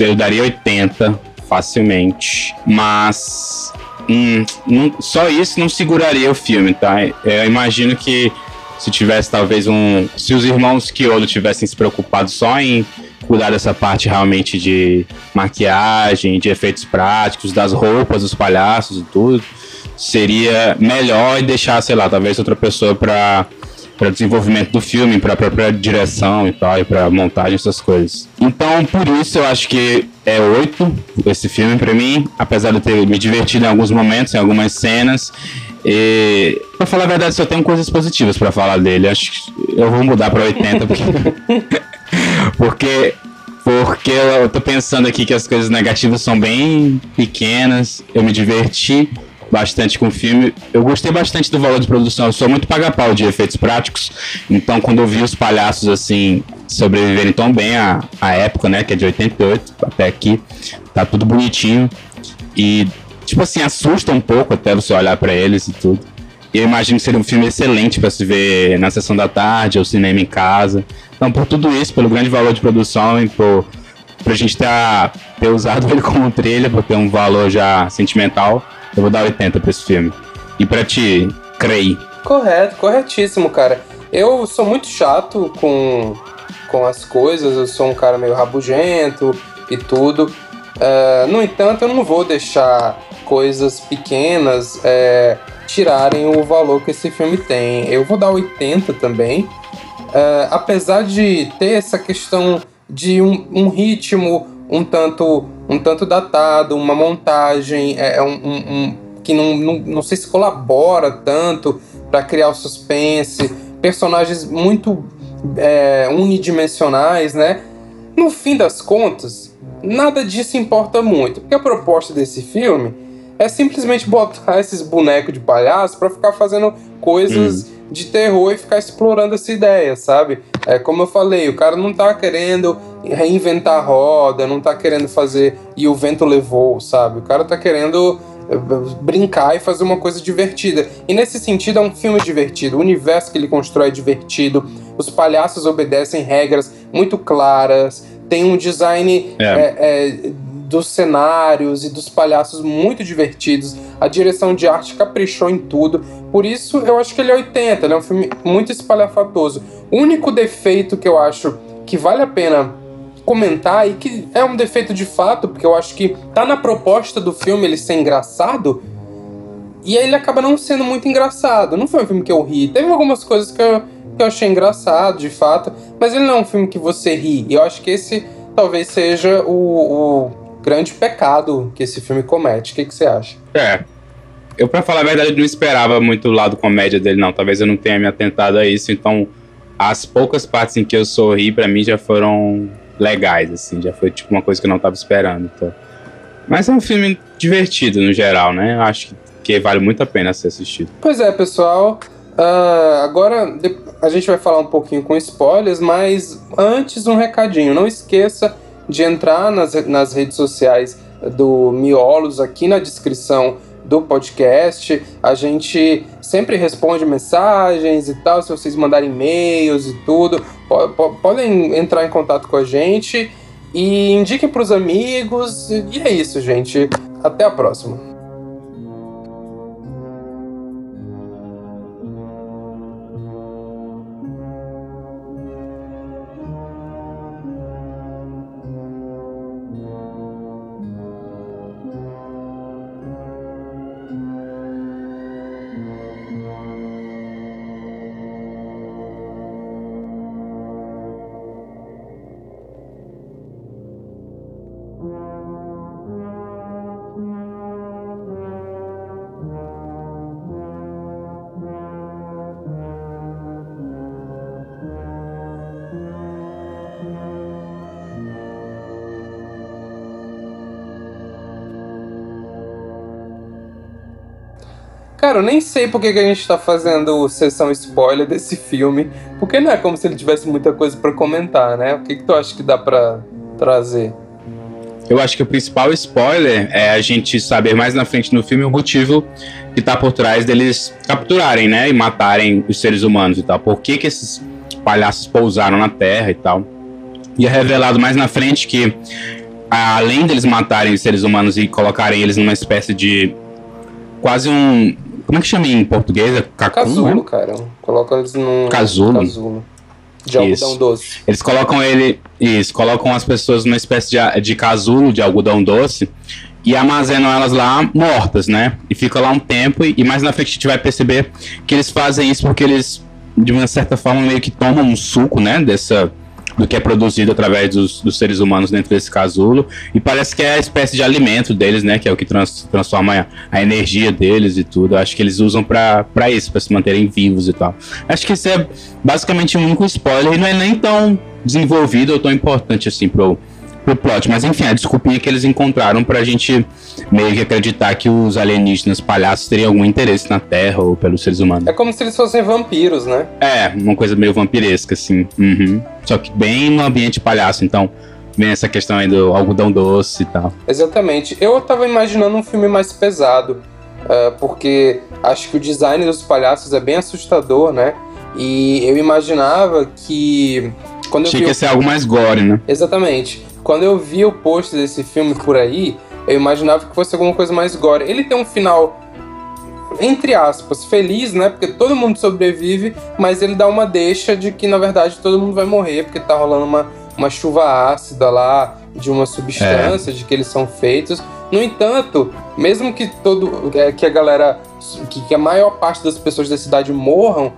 eu 0.00 0.14
daria 0.14 0.42
80 0.42 1.18
facilmente. 1.48 2.54
Mas 2.66 3.72
hum, 4.08 4.44
não, 4.66 4.94
só 5.00 5.28
isso 5.28 5.60
não 5.60 5.68
seguraria 5.68 6.30
o 6.30 6.34
filme, 6.34 6.74
tá? 6.74 7.04
Eu 7.24 7.46
imagino 7.46 7.94
que 7.96 8.32
se 8.78 8.90
tivesse 8.90 9.30
talvez 9.30 9.66
um. 9.66 10.08
Se 10.16 10.34
os 10.34 10.44
irmãos 10.44 10.90
Kyoto 10.90 11.26
tivessem 11.26 11.68
se 11.68 11.76
preocupado 11.76 12.30
só 12.30 12.60
em 12.60 12.84
cuidar 13.28 13.50
dessa 13.50 13.72
parte 13.72 14.08
realmente 14.08 14.58
de 14.58 15.06
maquiagem, 15.32 16.40
de 16.40 16.48
efeitos 16.48 16.84
práticos, 16.84 17.52
das 17.52 17.72
roupas 17.72 18.22
dos 18.22 18.34
palhaços 18.34 18.98
e 18.98 19.02
tudo, 19.04 19.42
seria 20.02 20.76
melhor 20.80 21.38
e 21.38 21.42
deixar, 21.42 21.80
sei 21.80 21.94
lá, 21.94 22.08
talvez 22.08 22.36
outra 22.38 22.56
pessoa 22.56 22.92
para 22.94 23.46
para 23.96 24.10
desenvolvimento 24.10 24.72
do 24.72 24.80
filme, 24.80 25.20
para 25.20 25.36
própria 25.36 25.70
direção 25.70 26.48
e 26.48 26.52
tal, 26.52 26.76
e 26.76 26.82
para 26.82 27.08
montagem 27.08 27.54
essas 27.54 27.80
coisas. 27.80 28.28
Então, 28.40 28.84
por 28.84 29.06
isso 29.06 29.38
eu 29.38 29.46
acho 29.46 29.68
que 29.68 30.08
é 30.26 30.40
oito 30.40 30.92
esse 31.24 31.48
filme 31.48 31.76
para 31.76 31.94
mim, 31.94 32.26
apesar 32.36 32.72
de 32.72 32.80
ter 32.80 33.06
me 33.06 33.16
divertido 33.16 33.64
em 33.64 33.68
alguns 33.68 33.92
momentos, 33.92 34.34
em 34.34 34.38
algumas 34.38 34.72
cenas. 34.72 35.32
E, 35.84 36.60
pra 36.76 36.84
falar 36.84 37.04
a 37.04 37.06
verdade, 37.06 37.32
só 37.32 37.46
tenho 37.46 37.62
coisas 37.62 37.88
positivas 37.88 38.36
para 38.36 38.50
falar 38.50 38.78
dele. 38.78 39.08
Acho 39.08 39.30
que 39.30 39.80
eu 39.80 39.88
vou 39.88 40.02
mudar 40.02 40.30
para 40.30 40.44
80 40.44 40.84
porque 40.84 41.04
porque 42.58 43.14
porque 43.62 44.10
eu 44.10 44.48
tô 44.48 44.60
pensando 44.60 45.06
aqui 45.06 45.24
que 45.24 45.32
as 45.32 45.46
coisas 45.46 45.70
negativas 45.70 46.22
são 46.22 46.40
bem 46.40 47.00
pequenas. 47.16 48.02
Eu 48.12 48.24
me 48.24 48.32
diverti 48.32 49.08
bastante 49.52 49.98
com 49.98 50.08
o 50.08 50.10
filme. 50.10 50.54
Eu 50.72 50.82
gostei 50.82 51.12
bastante 51.12 51.50
do 51.50 51.60
valor 51.60 51.78
de 51.78 51.86
produção. 51.86 52.26
Eu 52.26 52.32
sou 52.32 52.48
muito 52.48 52.66
paga-pau 52.66 53.14
de 53.14 53.24
efeitos 53.24 53.56
práticos. 53.56 54.10
Então, 54.50 54.80
quando 54.80 55.00
eu 55.00 55.06
vi 55.06 55.22
os 55.22 55.34
palhaços 55.34 55.90
assim 55.90 56.42
sobreviverem 56.66 57.32
tão 57.34 57.52
bem 57.52 57.76
à, 57.76 58.02
à 58.18 58.32
época, 58.32 58.70
né, 58.70 58.82
que 58.82 58.94
é 58.94 58.96
de 58.96 59.04
88 59.04 59.74
até 59.82 60.06
aqui, 60.06 60.40
tá 60.94 61.04
tudo 61.04 61.26
bonitinho. 61.26 61.90
E, 62.56 62.88
tipo 63.26 63.42
assim, 63.42 63.60
assusta 63.60 64.10
um 64.10 64.20
pouco 64.20 64.54
até 64.54 64.74
você 64.74 64.94
olhar 64.94 65.18
para 65.18 65.34
eles 65.34 65.68
e 65.68 65.72
tudo. 65.74 66.00
E 66.54 66.58
eu 66.58 66.64
imagino 66.64 66.98
que 66.98 67.04
seria 67.04 67.20
um 67.20 67.24
filme 67.24 67.46
excelente 67.46 68.00
para 68.00 68.10
se 68.10 68.24
ver 68.24 68.78
na 68.78 68.90
sessão 68.90 69.14
da 69.14 69.28
tarde 69.28 69.78
ou 69.78 69.84
cinema 69.84 70.18
em 70.18 70.26
casa. 70.26 70.82
Então, 71.14 71.30
por 71.30 71.46
tudo 71.46 71.70
isso, 71.70 71.92
pelo 71.92 72.08
grande 72.08 72.30
valor 72.30 72.54
de 72.54 72.60
produção 72.60 73.22
e 73.22 73.28
por, 73.28 73.66
por 74.24 74.32
a 74.32 74.36
gente 74.36 74.56
ter, 74.56 74.66
ter 75.38 75.48
usado 75.48 75.86
ele 75.92 76.00
como 76.00 76.30
trilha, 76.30 76.70
por 76.70 76.82
ter 76.82 76.96
um 76.96 77.10
valor 77.10 77.50
já 77.50 77.88
sentimental, 77.90 78.66
eu 78.96 79.02
vou 79.02 79.10
dar 79.10 79.24
80 79.24 79.60
pra 79.60 79.70
esse 79.70 79.82
filme. 79.84 80.12
E 80.58 80.66
pra 80.66 80.84
ti, 80.84 81.28
creio. 81.58 81.98
Correto, 82.24 82.76
corretíssimo, 82.76 83.50
cara. 83.50 83.80
Eu 84.12 84.46
sou 84.46 84.64
muito 84.64 84.86
chato 84.86 85.52
com, 85.58 86.14
com 86.68 86.84
as 86.84 87.04
coisas, 87.04 87.56
eu 87.56 87.66
sou 87.66 87.90
um 87.90 87.94
cara 87.94 88.18
meio 88.18 88.34
rabugento 88.34 89.34
e 89.70 89.76
tudo. 89.76 90.24
Uh, 90.76 91.26
no 91.28 91.42
entanto, 91.42 91.82
eu 91.82 91.88
não 91.88 92.04
vou 92.04 92.24
deixar 92.24 92.98
coisas 93.24 93.80
pequenas 93.80 94.78
é, 94.84 95.38
tirarem 95.66 96.26
o 96.26 96.42
valor 96.44 96.82
que 96.82 96.90
esse 96.90 97.10
filme 97.10 97.36
tem. 97.36 97.88
Eu 97.88 98.04
vou 98.04 98.18
dar 98.18 98.30
80 98.30 98.92
também. 98.94 99.42
Uh, 99.42 100.48
apesar 100.50 101.02
de 101.04 101.50
ter 101.58 101.72
essa 101.72 101.98
questão 101.98 102.60
de 102.88 103.22
um, 103.22 103.46
um 103.50 103.68
ritmo 103.70 104.46
um 104.72 104.82
tanto 104.82 105.44
um 105.72 105.78
tanto 105.78 106.06
datado, 106.06 106.76
uma 106.76 106.94
montagem 106.94 107.98
é, 107.98 108.16
é 108.16 108.22
um, 108.22 108.34
um, 108.34 108.56
um 108.56 108.96
que 109.22 109.32
não, 109.32 109.56
não, 109.56 109.78
não 109.78 110.02
sei 110.02 110.16
se 110.16 110.26
colabora 110.28 111.10
tanto 111.10 111.80
para 112.10 112.22
criar 112.22 112.48
o 112.48 112.54
suspense, 112.54 113.48
personagens 113.80 114.44
muito 114.44 115.04
é, 115.56 116.08
unidimensionais, 116.10 117.34
né? 117.34 117.62
No 118.16 118.30
fim 118.30 118.56
das 118.56 118.82
contas, 118.82 119.56
nada 119.82 120.24
disso 120.24 120.56
importa 120.56 121.00
muito, 121.02 121.40
porque 121.40 121.54
a 121.54 121.58
proposta 121.58 122.12
desse 122.12 122.42
filme 122.42 122.94
é 123.38 123.48
simplesmente 123.48 124.08
botar 124.08 124.58
esses 124.60 124.82
bonecos 124.82 125.32
de 125.32 125.40
palhaço 125.40 125.98
para 125.98 126.10
ficar 126.10 126.32
fazendo 126.32 126.74
coisas 127.00 127.64
hum. 127.64 127.71
De 127.92 128.06
terror 128.06 128.52
e 128.52 128.58
ficar 128.58 128.78
explorando 128.78 129.34
essa 129.34 129.52
ideia, 129.52 129.94
sabe? 129.94 130.40
É 130.66 130.78
como 130.78 131.02
eu 131.02 131.06
falei, 131.06 131.48
o 131.48 131.56
cara 131.56 131.76
não 131.76 131.92
tá 131.92 132.14
querendo 132.14 132.76
reinventar 133.04 133.78
a 133.78 133.80
roda, 133.80 134.46
não 134.46 134.60
tá 134.60 134.74
querendo 134.74 135.08
fazer 135.08 135.58
e 135.76 135.86
o 135.86 135.94
vento 135.94 136.24
levou, 136.24 136.80
sabe? 136.80 137.18
O 137.18 137.22
cara 137.22 137.44
tá 137.44 137.56
querendo 137.56 138.18
eh, 138.48 138.56
brincar 139.00 139.56
e 139.56 139.60
fazer 139.60 139.84
uma 139.84 139.98
coisa 139.98 140.20
divertida. 140.20 140.88
E 141.06 141.12
nesse 141.12 141.38
sentido 141.38 141.78
é 141.78 141.82
um 141.82 141.94
filme 141.94 142.20
divertido. 142.20 142.76
O 142.76 142.80
universo 142.80 143.30
que 143.30 143.38
ele 143.38 143.48
constrói 143.48 143.88
é 143.88 143.90
divertido. 143.90 144.64
Os 144.96 145.10
palhaços 145.10 145.66
obedecem 145.66 146.22
regras 146.22 146.72
muito 146.92 147.18
claras. 147.18 148.06
Tem 148.28 148.44
um 148.44 148.56
design 148.56 149.36
é. 149.38 149.44
É, 149.44 149.76
é, 149.78 150.32
dos 150.72 150.88
cenários 150.88 151.84
e 151.84 151.90
dos 151.90 152.08
palhaços 152.08 152.62
muito 152.62 153.04
divertidos. 153.04 153.76
A 154.00 154.08
direção 154.08 154.54
de 154.54 154.66
arte 154.66 154.94
caprichou 154.94 155.48
em 155.48 155.58
tudo. 155.58 156.04
Por 156.32 156.44
isso 156.44 156.78
eu 156.78 156.98
acho 156.98 157.14
que 157.14 157.20
ele 157.20 157.30
é 157.30 157.36
80. 157.36 157.86
Ele 157.86 157.94
é 157.94 157.96
um 157.96 158.02
filme 158.02 158.30
muito 158.42 158.72
espalhafatoso. 158.72 159.62
O 159.90 159.98
único 159.98 160.32
defeito 160.32 160.96
que 160.96 161.06
eu 161.06 161.18
acho 161.18 161.56
que 161.86 161.96
vale 161.96 162.22
a 162.22 162.26
pena 162.26 162.74
comentar 163.24 163.88
e 163.88 163.94
que 163.94 164.26
é 164.34 164.42
um 164.42 164.56
defeito 164.56 164.92
de 164.92 165.04
fato, 165.04 165.46
porque 165.46 165.64
eu 165.64 165.74
acho 165.74 165.94
que 165.94 166.16
tá 166.34 166.44
na 166.44 166.56
proposta 166.56 167.20
do 167.20 167.32
filme 167.32 167.64
ele 167.64 167.76
ser 167.76 167.94
engraçado. 167.94 168.82
E 169.84 169.98
aí 169.98 170.06
ele 170.06 170.16
acaba 170.16 170.40
não 170.40 170.56
sendo 170.56 170.84
muito 170.84 171.06
engraçado. 171.06 171.76
Não 171.76 171.86
foi 171.86 172.02
um 172.02 172.06
filme 172.06 172.22
que 172.22 172.32
eu 172.32 172.42
ri. 172.42 172.68
Teve 172.68 172.90
algumas 172.90 173.22
coisas 173.22 173.50
que 173.50 173.60
eu, 173.60 173.80
que 174.16 174.22
eu 174.22 174.26
achei 174.26 174.48
engraçado, 174.48 175.18
de 175.18 175.28
fato. 175.28 175.72
Mas 176.00 176.14
ele 176.14 176.24
não 176.24 176.38
é 176.38 176.40
um 176.40 176.44
filme 176.44 176.66
que 176.66 176.78
você 176.78 177.14
ri. 177.14 177.44
E 177.48 177.54
eu 177.54 177.62
acho 177.62 177.82
que 177.82 177.90
esse 177.90 178.24
talvez 178.54 178.88
seja 178.88 179.42
o, 179.42 179.52
o 179.52 180.41
grande 180.62 180.92
pecado 180.92 181.72
que 181.74 181.82
esse 181.82 182.00
filme 182.00 182.22
comete. 182.22 182.72
O 182.72 182.76
que, 182.76 182.84
que 182.84 182.94
você 182.94 183.06
acha? 183.06 183.36
É. 183.52 183.84
Eu, 184.56 184.68
pra 184.68 184.82
falar 184.82 185.00
a 185.00 185.04
verdade, 185.04 185.34
não 185.34 185.44
esperava 185.44 186.00
muito 186.00 186.28
o 186.28 186.32
lado 186.32 186.56
comédia 186.56 187.00
dele, 187.00 187.20
não. 187.20 187.32
Talvez 187.32 187.60
eu 187.60 187.66
não 187.66 187.76
tenha 187.76 187.98
me 187.98 188.06
atentado 188.06 188.58
a 188.58 188.66
isso. 188.66 188.92
Então, 188.92 189.26
as 189.78 190.04
poucas 190.04 190.46
partes 190.46 190.76
em 190.76 190.84
que 190.84 190.96
eu 190.96 191.04
sorri, 191.04 191.50
para 191.50 191.66
mim, 191.66 191.82
já 191.82 191.98
foram 191.98 192.70
legais, 192.98 193.50
assim. 193.50 193.80
Já 193.80 193.92
foi 193.92 194.10
tipo 194.10 194.32
uma 194.32 194.42
coisa 194.42 194.60
que 194.60 194.66
eu 194.66 194.70
não 194.70 194.78
tava 194.78 194.94
esperando. 194.94 195.50
Então. 195.54 195.74
Mas 196.46 196.68
é 196.68 196.72
um 196.72 196.80
filme 196.80 197.18
divertido 197.38 198.00
no 198.00 198.12
geral, 198.12 198.52
né? 198.52 198.76
Eu 198.76 198.82
acho 198.82 199.08
que, 199.08 199.14
que 199.42 199.60
vale 199.60 199.80
muito 199.80 200.02
a 200.02 200.06
pena 200.06 200.32
ser 200.32 200.48
assistido. 200.48 200.90
Pois 201.00 201.18
é, 201.18 201.32
pessoal. 201.32 201.98
Uh, 202.32 203.02
agora 203.04 203.58
a 204.00 204.08
gente 204.08 204.26
vai 204.26 204.38
falar 204.38 204.58
um 204.58 204.66
pouquinho 204.66 205.02
com 205.02 205.16
spoilers, 205.16 205.80
mas 205.80 206.42
antes 206.56 207.06
um 207.06 207.16
recadinho. 207.16 207.74
Não 207.74 207.86
esqueça 207.86 208.56
de 208.88 209.02
entrar 209.02 209.50
nas, 209.50 209.74
nas 209.86 210.12
redes 210.12 210.36
sociais 210.36 210.98
do 211.36 211.70
Miolos 211.72 212.40
aqui 212.40 212.66
na 212.66 212.78
descrição 212.78 213.56
do 213.84 214.02
podcast. 214.02 215.02
A 215.22 215.34
gente 215.34 216.06
sempre 216.20 216.56
responde 216.56 217.04
mensagens 217.04 218.08
e 218.08 218.14
tal, 218.22 218.42
se 218.42 218.50
vocês 218.50 218.76
mandarem 218.76 219.10
e-mails 219.10 219.86
e 219.86 219.94
tudo, 220.04 220.44
po 220.68 221.16
podem 221.20 221.76
entrar 221.76 222.04
em 222.04 222.10
contato 222.10 222.48
com 222.48 222.56
a 222.56 222.64
gente 222.64 223.30
e 223.74 224.12
indiquem 224.12 224.48
para 224.48 224.62
os 224.62 224.72
amigos. 224.72 225.70
E 225.70 226.00
é 226.02 226.10
isso, 226.10 226.40
gente. 226.40 226.88
Até 227.22 227.44
a 227.44 227.50
próxima. 227.50 228.11
Cara, 275.32 275.40
eu 275.40 275.46
nem 275.46 275.62
sei 275.62 275.88
por 275.88 275.98
que, 275.98 276.08
a 276.08 276.12
gente 276.12 276.46
tá 276.46 276.58
fazendo 276.58 277.26
sessão 277.26 277.70
spoiler 277.70 278.26
desse 278.26 278.54
filme, 278.54 279.10
porque 279.40 279.60
não 279.60 279.70
é 279.70 279.78
como 279.78 279.96
se 279.96 280.06
ele 280.06 280.14
tivesse 280.14 280.46
muita 280.46 280.74
coisa 280.74 280.94
para 280.94 281.10
comentar, 281.12 281.78
né? 281.78 281.94
O 281.94 282.00
que, 282.00 282.16
que 282.16 282.22
tu 282.22 282.34
acha 282.34 282.54
que 282.54 282.62
dá 282.62 282.76
para 282.76 283.20
trazer? 283.56 284.12
Eu 285.08 285.18
acho 285.18 285.34
que 285.34 285.42
o 285.42 285.46
principal 285.46 285.90
spoiler 285.94 286.68
é 286.70 286.90
a 286.90 287.00
gente 287.00 287.40
saber 287.40 287.74
mais 287.74 287.94
na 287.94 288.04
frente 288.04 288.34
no 288.34 288.42
filme 288.42 288.62
o 288.62 288.68
motivo 288.68 289.24
que 289.74 289.80
tá 289.80 289.96
por 289.96 290.12
trás 290.12 290.44
deles 290.44 290.94
capturarem, 291.08 291.66
né? 291.66 291.88
E 291.88 291.94
matarem 291.94 292.62
os 292.68 292.78
seres 292.78 293.02
humanos 293.02 293.38
e 293.38 293.42
tal. 293.42 293.58
Por 293.58 293.80
que, 293.80 293.96
que 293.96 294.08
esses 294.08 294.42
palhaços 294.84 295.26
pousaram 295.26 295.78
na 295.78 295.88
Terra 295.88 296.30
e 296.30 296.34
tal. 296.34 296.62
E 297.38 297.46
é 297.46 297.48
revelado 297.48 297.98
mais 297.98 298.14
na 298.16 298.28
frente 298.28 298.66
que, 298.66 298.94
além 299.70 300.26
deles 300.26 300.44
matarem 300.44 300.92
os 300.92 301.00
seres 301.00 301.22
humanos 301.22 301.56
e 301.56 301.66
colocarem 301.66 302.20
eles 302.20 302.36
numa 302.36 302.52
espécie 302.52 302.92
de. 302.92 303.34
quase 304.20 304.50
um 304.50 304.94
como 305.32 305.38
é 305.38 305.40
que 305.40 305.48
chama 305.48 305.66
em 305.66 305.82
português? 305.82 306.36
É 306.36 306.42
cacum, 306.42 306.82
Casulo, 306.82 307.14
né? 307.14 307.22
cara. 307.24 307.54
Coloca 307.80 308.16
eles 308.16 308.34
num 308.34 308.68
casulo. 308.68 309.20
casulo. 309.20 309.64
De 310.26 310.36
algodão 310.36 310.76
doce. 310.76 311.20
Eles 311.26 311.40
colocam 311.40 311.82
ele 311.82 312.20
Isso, 312.38 312.74
colocam 312.74 313.14
as 313.14 313.24
pessoas 313.24 313.64
numa 313.64 313.78
espécie 313.78 314.10
de, 314.10 314.40
de 314.42 314.54
casulo 314.54 315.10
de 315.10 315.22
algodão 315.22 315.64
doce 315.64 316.10
e 316.62 316.76
armazenam 316.76 317.30
elas 317.30 317.50
lá 317.50 317.88
mortas, 317.94 318.46
né? 318.46 318.76
E 318.90 318.94
fica 318.94 319.20
lá 319.20 319.30
um 319.30 319.38
tempo 319.38 319.82
e, 319.82 319.94
e 319.96 320.04
mais 320.04 320.22
na 320.22 320.34
frente 320.34 320.48
a 320.48 320.52
gente 320.52 320.66
vai 320.66 320.76
perceber 320.76 321.30
que 321.66 321.74
eles 321.74 321.90
fazem 321.90 322.30
isso 322.30 322.42
porque 322.42 322.62
eles, 322.62 323.02
de 323.34 323.52
uma 323.52 323.66
certa 323.66 323.96
forma, 323.96 324.20
meio 324.20 324.40
que 324.40 324.50
tomam 324.50 324.84
um 324.84 324.94
suco, 324.94 325.40
né? 325.40 325.64
Dessa, 325.64 326.12
do 326.56 326.66
que 326.66 326.76
é 326.76 326.80
produzido 326.80 327.32
através 327.32 327.70
dos, 327.70 328.00
dos, 328.00 328.18
seres 328.18 328.38
humanos 328.38 328.70
dentro 328.70 328.90
desse 328.90 329.10
casulo 329.10 329.66
e 329.94 330.00
parece 330.00 330.34
que 330.36 330.42
é 330.42 330.54
a 330.54 330.58
espécie 330.58 330.96
de 330.96 331.02
alimento 331.02 331.54
deles, 331.54 331.82
né, 331.82 331.98
que 331.98 332.08
é 332.08 332.12
o 332.12 332.16
que 332.16 332.24
trans, 332.24 332.68
transforma 332.70 333.20
a, 333.20 333.26
a, 333.58 333.62
energia 333.62 334.12
deles 334.12 334.56
e 334.56 334.64
tudo. 334.64 334.96
Acho 334.96 335.16
que 335.16 335.22
eles 335.22 335.40
usam 335.40 335.64
para 335.64 336.30
isso, 336.30 336.50
para 336.50 336.60
se 336.60 336.72
manterem 336.72 337.08
vivos 337.08 337.48
e 337.48 337.52
tal. 337.52 337.74
Acho 338.08 338.26
que 338.26 338.32
isso 338.32 338.48
é 338.48 338.66
basicamente 339.02 339.56
um 339.56 339.64
único 339.64 339.84
spoiler 339.84 340.34
e 340.34 340.38
não 340.38 340.46
é 340.46 340.52
nem 340.52 340.74
tão 340.74 341.18
desenvolvido 341.44 342.12
ou 342.12 342.18
tão 342.18 342.30
importante 342.30 342.88
assim 342.88 343.08
pro 343.08 343.38
pro 343.84 343.96
plot. 343.96 344.28
Mas 344.28 344.44
enfim, 344.44 344.64
a 344.64 344.72
desculpinha 344.72 345.18
que 345.18 345.28
eles 345.28 345.44
encontraram 345.44 346.02
pra 346.02 346.24
gente 346.24 346.66
meio 347.10 347.32
que 347.34 347.40
acreditar 347.40 347.94
que 347.94 348.08
os 348.08 348.36
alienígenas 348.36 349.00
palhaços 349.00 349.48
teriam 349.48 349.68
algum 349.68 349.84
interesse 349.84 350.28
na 350.30 350.40
Terra 350.40 350.82
ou 350.82 350.96
pelos 350.96 351.22
seres 351.22 351.40
humanos. 351.40 351.66
É 351.66 351.72
como 351.72 351.92
se 351.92 352.02
eles 352.02 352.16
fossem 352.16 352.42
vampiros, 352.42 353.06
né? 353.06 353.26
É, 353.40 353.68
uma 353.76 353.96
coisa 353.96 354.16
meio 354.16 354.32
vampiresca, 354.32 354.94
assim. 354.94 355.26
Uhum. 355.38 355.82
Só 356.04 356.18
que 356.18 356.30
bem 356.32 356.70
no 356.70 356.82
ambiente 356.82 357.20
palhaço, 357.20 357.64
então. 357.64 357.90
Vem 358.34 358.48
essa 358.48 358.66
questão 358.66 358.96
aí 358.96 359.06
do 359.06 359.34
algodão 359.34 359.70
doce 359.70 360.22
e 360.22 360.26
tal. 360.26 360.54
Exatamente. 360.66 361.36
Eu 361.38 361.60
tava 361.60 361.86
imaginando 361.86 362.34
um 362.34 362.42
filme 362.42 362.66
mais 362.66 362.90
pesado. 362.90 363.62
Uh, 364.04 364.32
porque 364.40 365.00
acho 365.22 365.50
que 365.50 365.56
o 365.58 365.60
design 365.60 366.04
dos 366.04 366.22
palhaços 366.22 366.72
é 366.72 366.80
bem 366.80 366.96
assustador, 366.96 367.72
né? 367.72 367.94
E 368.36 368.84
eu 368.84 368.96
imaginava 368.96 369.86
que. 369.94 370.72
Quando 371.10 371.26
Achei 371.26 371.38
eu 371.38 371.40
vi 371.40 371.44
que 371.44 371.50
ia 371.50 371.54
ser 371.54 371.66
algo 371.66 371.84
mais 371.84 372.04
gore, 372.04 372.42
né? 372.42 372.60
Exatamente. 372.66 373.44
Quando 373.62 373.84
eu 373.84 373.98
vi 373.98 374.24
o 374.24 374.32
post 374.32 374.74
desse 374.74 375.02
filme 375.04 375.34
por 375.34 375.56
aí, 375.56 375.96
eu 376.26 376.36
imaginava 376.36 376.86
que 376.86 376.94
fosse 376.94 377.14
alguma 377.14 377.32
coisa 377.32 377.52
mais 377.52 377.76
gore. 377.76 378.04
Ele 378.08 378.24
tem 378.24 378.36
um 378.36 378.44
final, 378.44 379.00
entre 380.00 380.34
aspas, 380.34 380.84
feliz, 380.84 381.32
né? 381.32 381.48
Porque 381.48 381.68
todo 381.68 381.94
mundo 381.94 382.18
sobrevive, 382.18 382.94
mas 383.18 383.42
ele 383.42 383.54
dá 383.54 383.66
uma 383.66 383.86
deixa 383.86 384.36
de 384.36 384.52
que, 384.52 384.66
na 384.66 384.78
verdade, 384.78 385.18
todo 385.22 385.38
mundo 385.38 385.54
vai 385.54 385.64
morrer, 385.64 386.04
porque 386.04 386.20
tá 386.20 386.36
rolando 386.36 386.64
uma, 386.64 386.86
uma 387.16 387.30
chuva 387.30 387.92
ácida 387.92 388.30
lá 388.30 388.78
de 388.94 389.10
uma 389.10 389.26
substância, 389.26 390.10
é. 390.10 390.14
de 390.14 390.24
que 390.24 390.34
eles 390.34 390.46
são 390.46 390.66
feitos. 390.66 391.22
No 391.50 391.62
entanto, 391.62 392.32
mesmo 392.56 392.92
que 392.92 393.08
todo 393.22 393.70
é, 393.74 393.92
que 393.92 394.06
a 394.06 394.08
galera, 394.08 394.60
que, 395.08 395.20
que 395.22 395.34
a 395.34 395.38
maior 395.38 395.72
parte 395.78 396.02
das 396.02 396.18
pessoas 396.18 396.48
da 396.48 396.56
cidade 396.56 396.92
morram, 396.92 397.52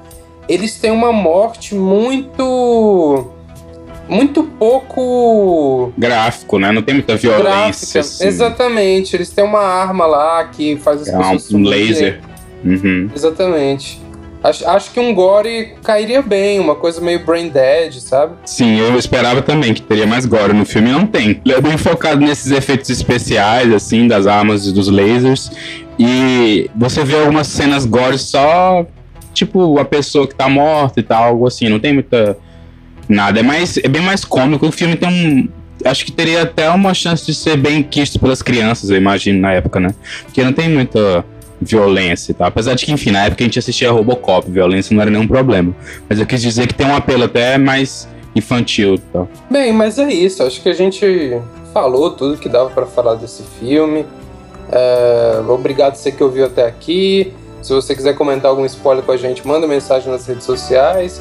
eles 0.49 0.79
têm 0.79 0.91
uma 0.91 1.13
morte 1.13 1.75
muito 1.75 3.27
muito 4.09 4.43
pouco 4.43 5.93
gráfico, 5.97 6.59
né? 6.59 6.73
Não 6.73 6.83
tem 6.83 6.95
muita 6.95 7.17
violência. 7.17 8.01
Assim. 8.01 8.27
Exatamente. 8.27 9.17
Eles 9.17 9.31
têm 9.31 9.45
uma 9.45 9.61
arma 9.61 10.07
lá 10.07 10.45
que 10.45 10.77
faz 10.77 11.03
as 11.03 11.09
é 11.09 11.17
pessoas 11.17 11.53
um, 11.53 11.59
um 11.59 11.65
laser. 11.65 12.21
Uhum. 12.65 13.11
Exatamente. 13.15 14.03
Acho, 14.43 14.69
acho 14.69 14.91
que 14.91 15.01
um 15.01 15.15
gore 15.15 15.73
cairia 15.83 16.21
bem, 16.21 16.61
uma 16.61 16.75
coisa 16.75 17.01
meio 17.01 17.25
brain 17.25 17.49
dead, 17.49 17.95
sabe? 17.95 18.35
Sim, 18.45 18.79
eu 18.79 18.95
esperava 18.99 19.41
também 19.41 19.73
que 19.73 19.81
teria 19.81 20.07
mais 20.07 20.27
gore 20.27 20.53
no 20.53 20.67
filme, 20.67 20.93
não 20.93 21.07
tem. 21.07 21.41
Ele 21.43 21.55
é 21.55 21.61
bem 21.63 21.79
focado 21.79 22.21
nesses 22.21 22.53
efeitos 22.53 22.91
especiais, 22.91 23.73
assim, 23.73 24.07
das 24.07 24.27
armas 24.27 24.67
e 24.67 24.73
dos 24.73 24.89
lasers. 24.89 25.51
E 25.99 26.71
você 26.77 27.03
vê 27.03 27.19
algumas 27.19 27.47
cenas 27.47 27.87
gore 27.87 28.19
só, 28.19 28.85
tipo, 29.33 29.79
a 29.79 29.85
pessoa 29.85 30.27
que 30.27 30.35
tá 30.35 30.47
morta 30.47 31.01
e 31.01 31.03
tal, 31.03 31.25
algo 31.25 31.47
assim, 31.47 31.71
não 31.71 31.81
tem 31.81 31.95
muita 31.95 32.37
Nada, 33.09 33.41
é, 33.41 33.43
mais, 33.43 33.77
é 33.79 33.89
bem 33.89 34.03
mais 34.03 34.25
cômico. 34.25 34.67
O 34.67 34.73
filme 34.73 34.97
tem 34.97 35.09
um. 35.09 35.49
Acho 35.85 36.05
que 36.05 36.13
teria 36.13 36.43
até 36.43 36.71
uma 36.71 36.95
chance 36.95 37.27
de 37.27 37.35
ser 37.35 37.57
bem 37.57 37.83
quisto 37.83 38.19
pelas 38.19 38.41
crianças, 38.41 38.89
eu 38.89 38.97
imagino, 38.97 39.41
na 39.41 39.53
época, 39.53 39.79
né? 39.79 39.95
Porque 40.25 40.43
não 40.43 40.53
tem 40.53 40.69
muita 40.69 41.25
violência 41.61 42.33
e 42.33 42.35
tal. 42.35 42.47
Apesar 42.47 42.75
de 42.75 42.87
que, 42.87 42.93
enfim, 42.93 43.11
na 43.11 43.25
época 43.25 43.43
a 43.43 43.47
gente 43.47 43.59
assistia 43.59 43.91
Robocop, 43.91 44.51
violência 44.51 44.95
não 44.95 45.03
era 45.03 45.11
nenhum 45.11 45.27
problema. 45.27 45.75
Mas 46.09 46.19
eu 46.19 46.27
quis 46.27 46.41
dizer 46.41 46.67
que 46.67 46.75
tem 46.75 46.87
um 46.87 46.95
apelo 46.95 47.25
até 47.25 47.59
mais 47.59 48.09
infantil 48.35 48.95
e 48.95 48.99
tal. 48.99 49.29
Bem, 49.51 49.73
mas 49.73 49.99
é 49.99 50.11
isso. 50.11 50.43
Acho 50.43 50.63
que 50.63 50.69
a 50.69 50.75
gente 50.75 51.39
falou 51.73 52.11
tudo 52.13 52.39
que 52.39 52.49
dava 52.49 52.71
para 52.71 52.87
falar 52.87 53.15
desse 53.15 53.43
filme. 53.61 54.07
É... 54.71 55.43
Obrigado 55.49 55.97
você 55.97 56.11
que 56.11 56.23
ouviu 56.23 56.47
até 56.47 56.67
aqui. 56.67 57.33
Se 57.63 57.73
você 57.73 57.95
quiser 57.95 58.15
comentar 58.15 58.51
algum 58.51 58.65
spoiler 58.67 59.05
com 59.05 59.13
a 59.13 59.17
gente, 59.17 59.47
manda 59.47 59.67
mensagem 59.67 60.11
nas 60.11 60.27
redes 60.27 60.45
sociais 60.45 61.21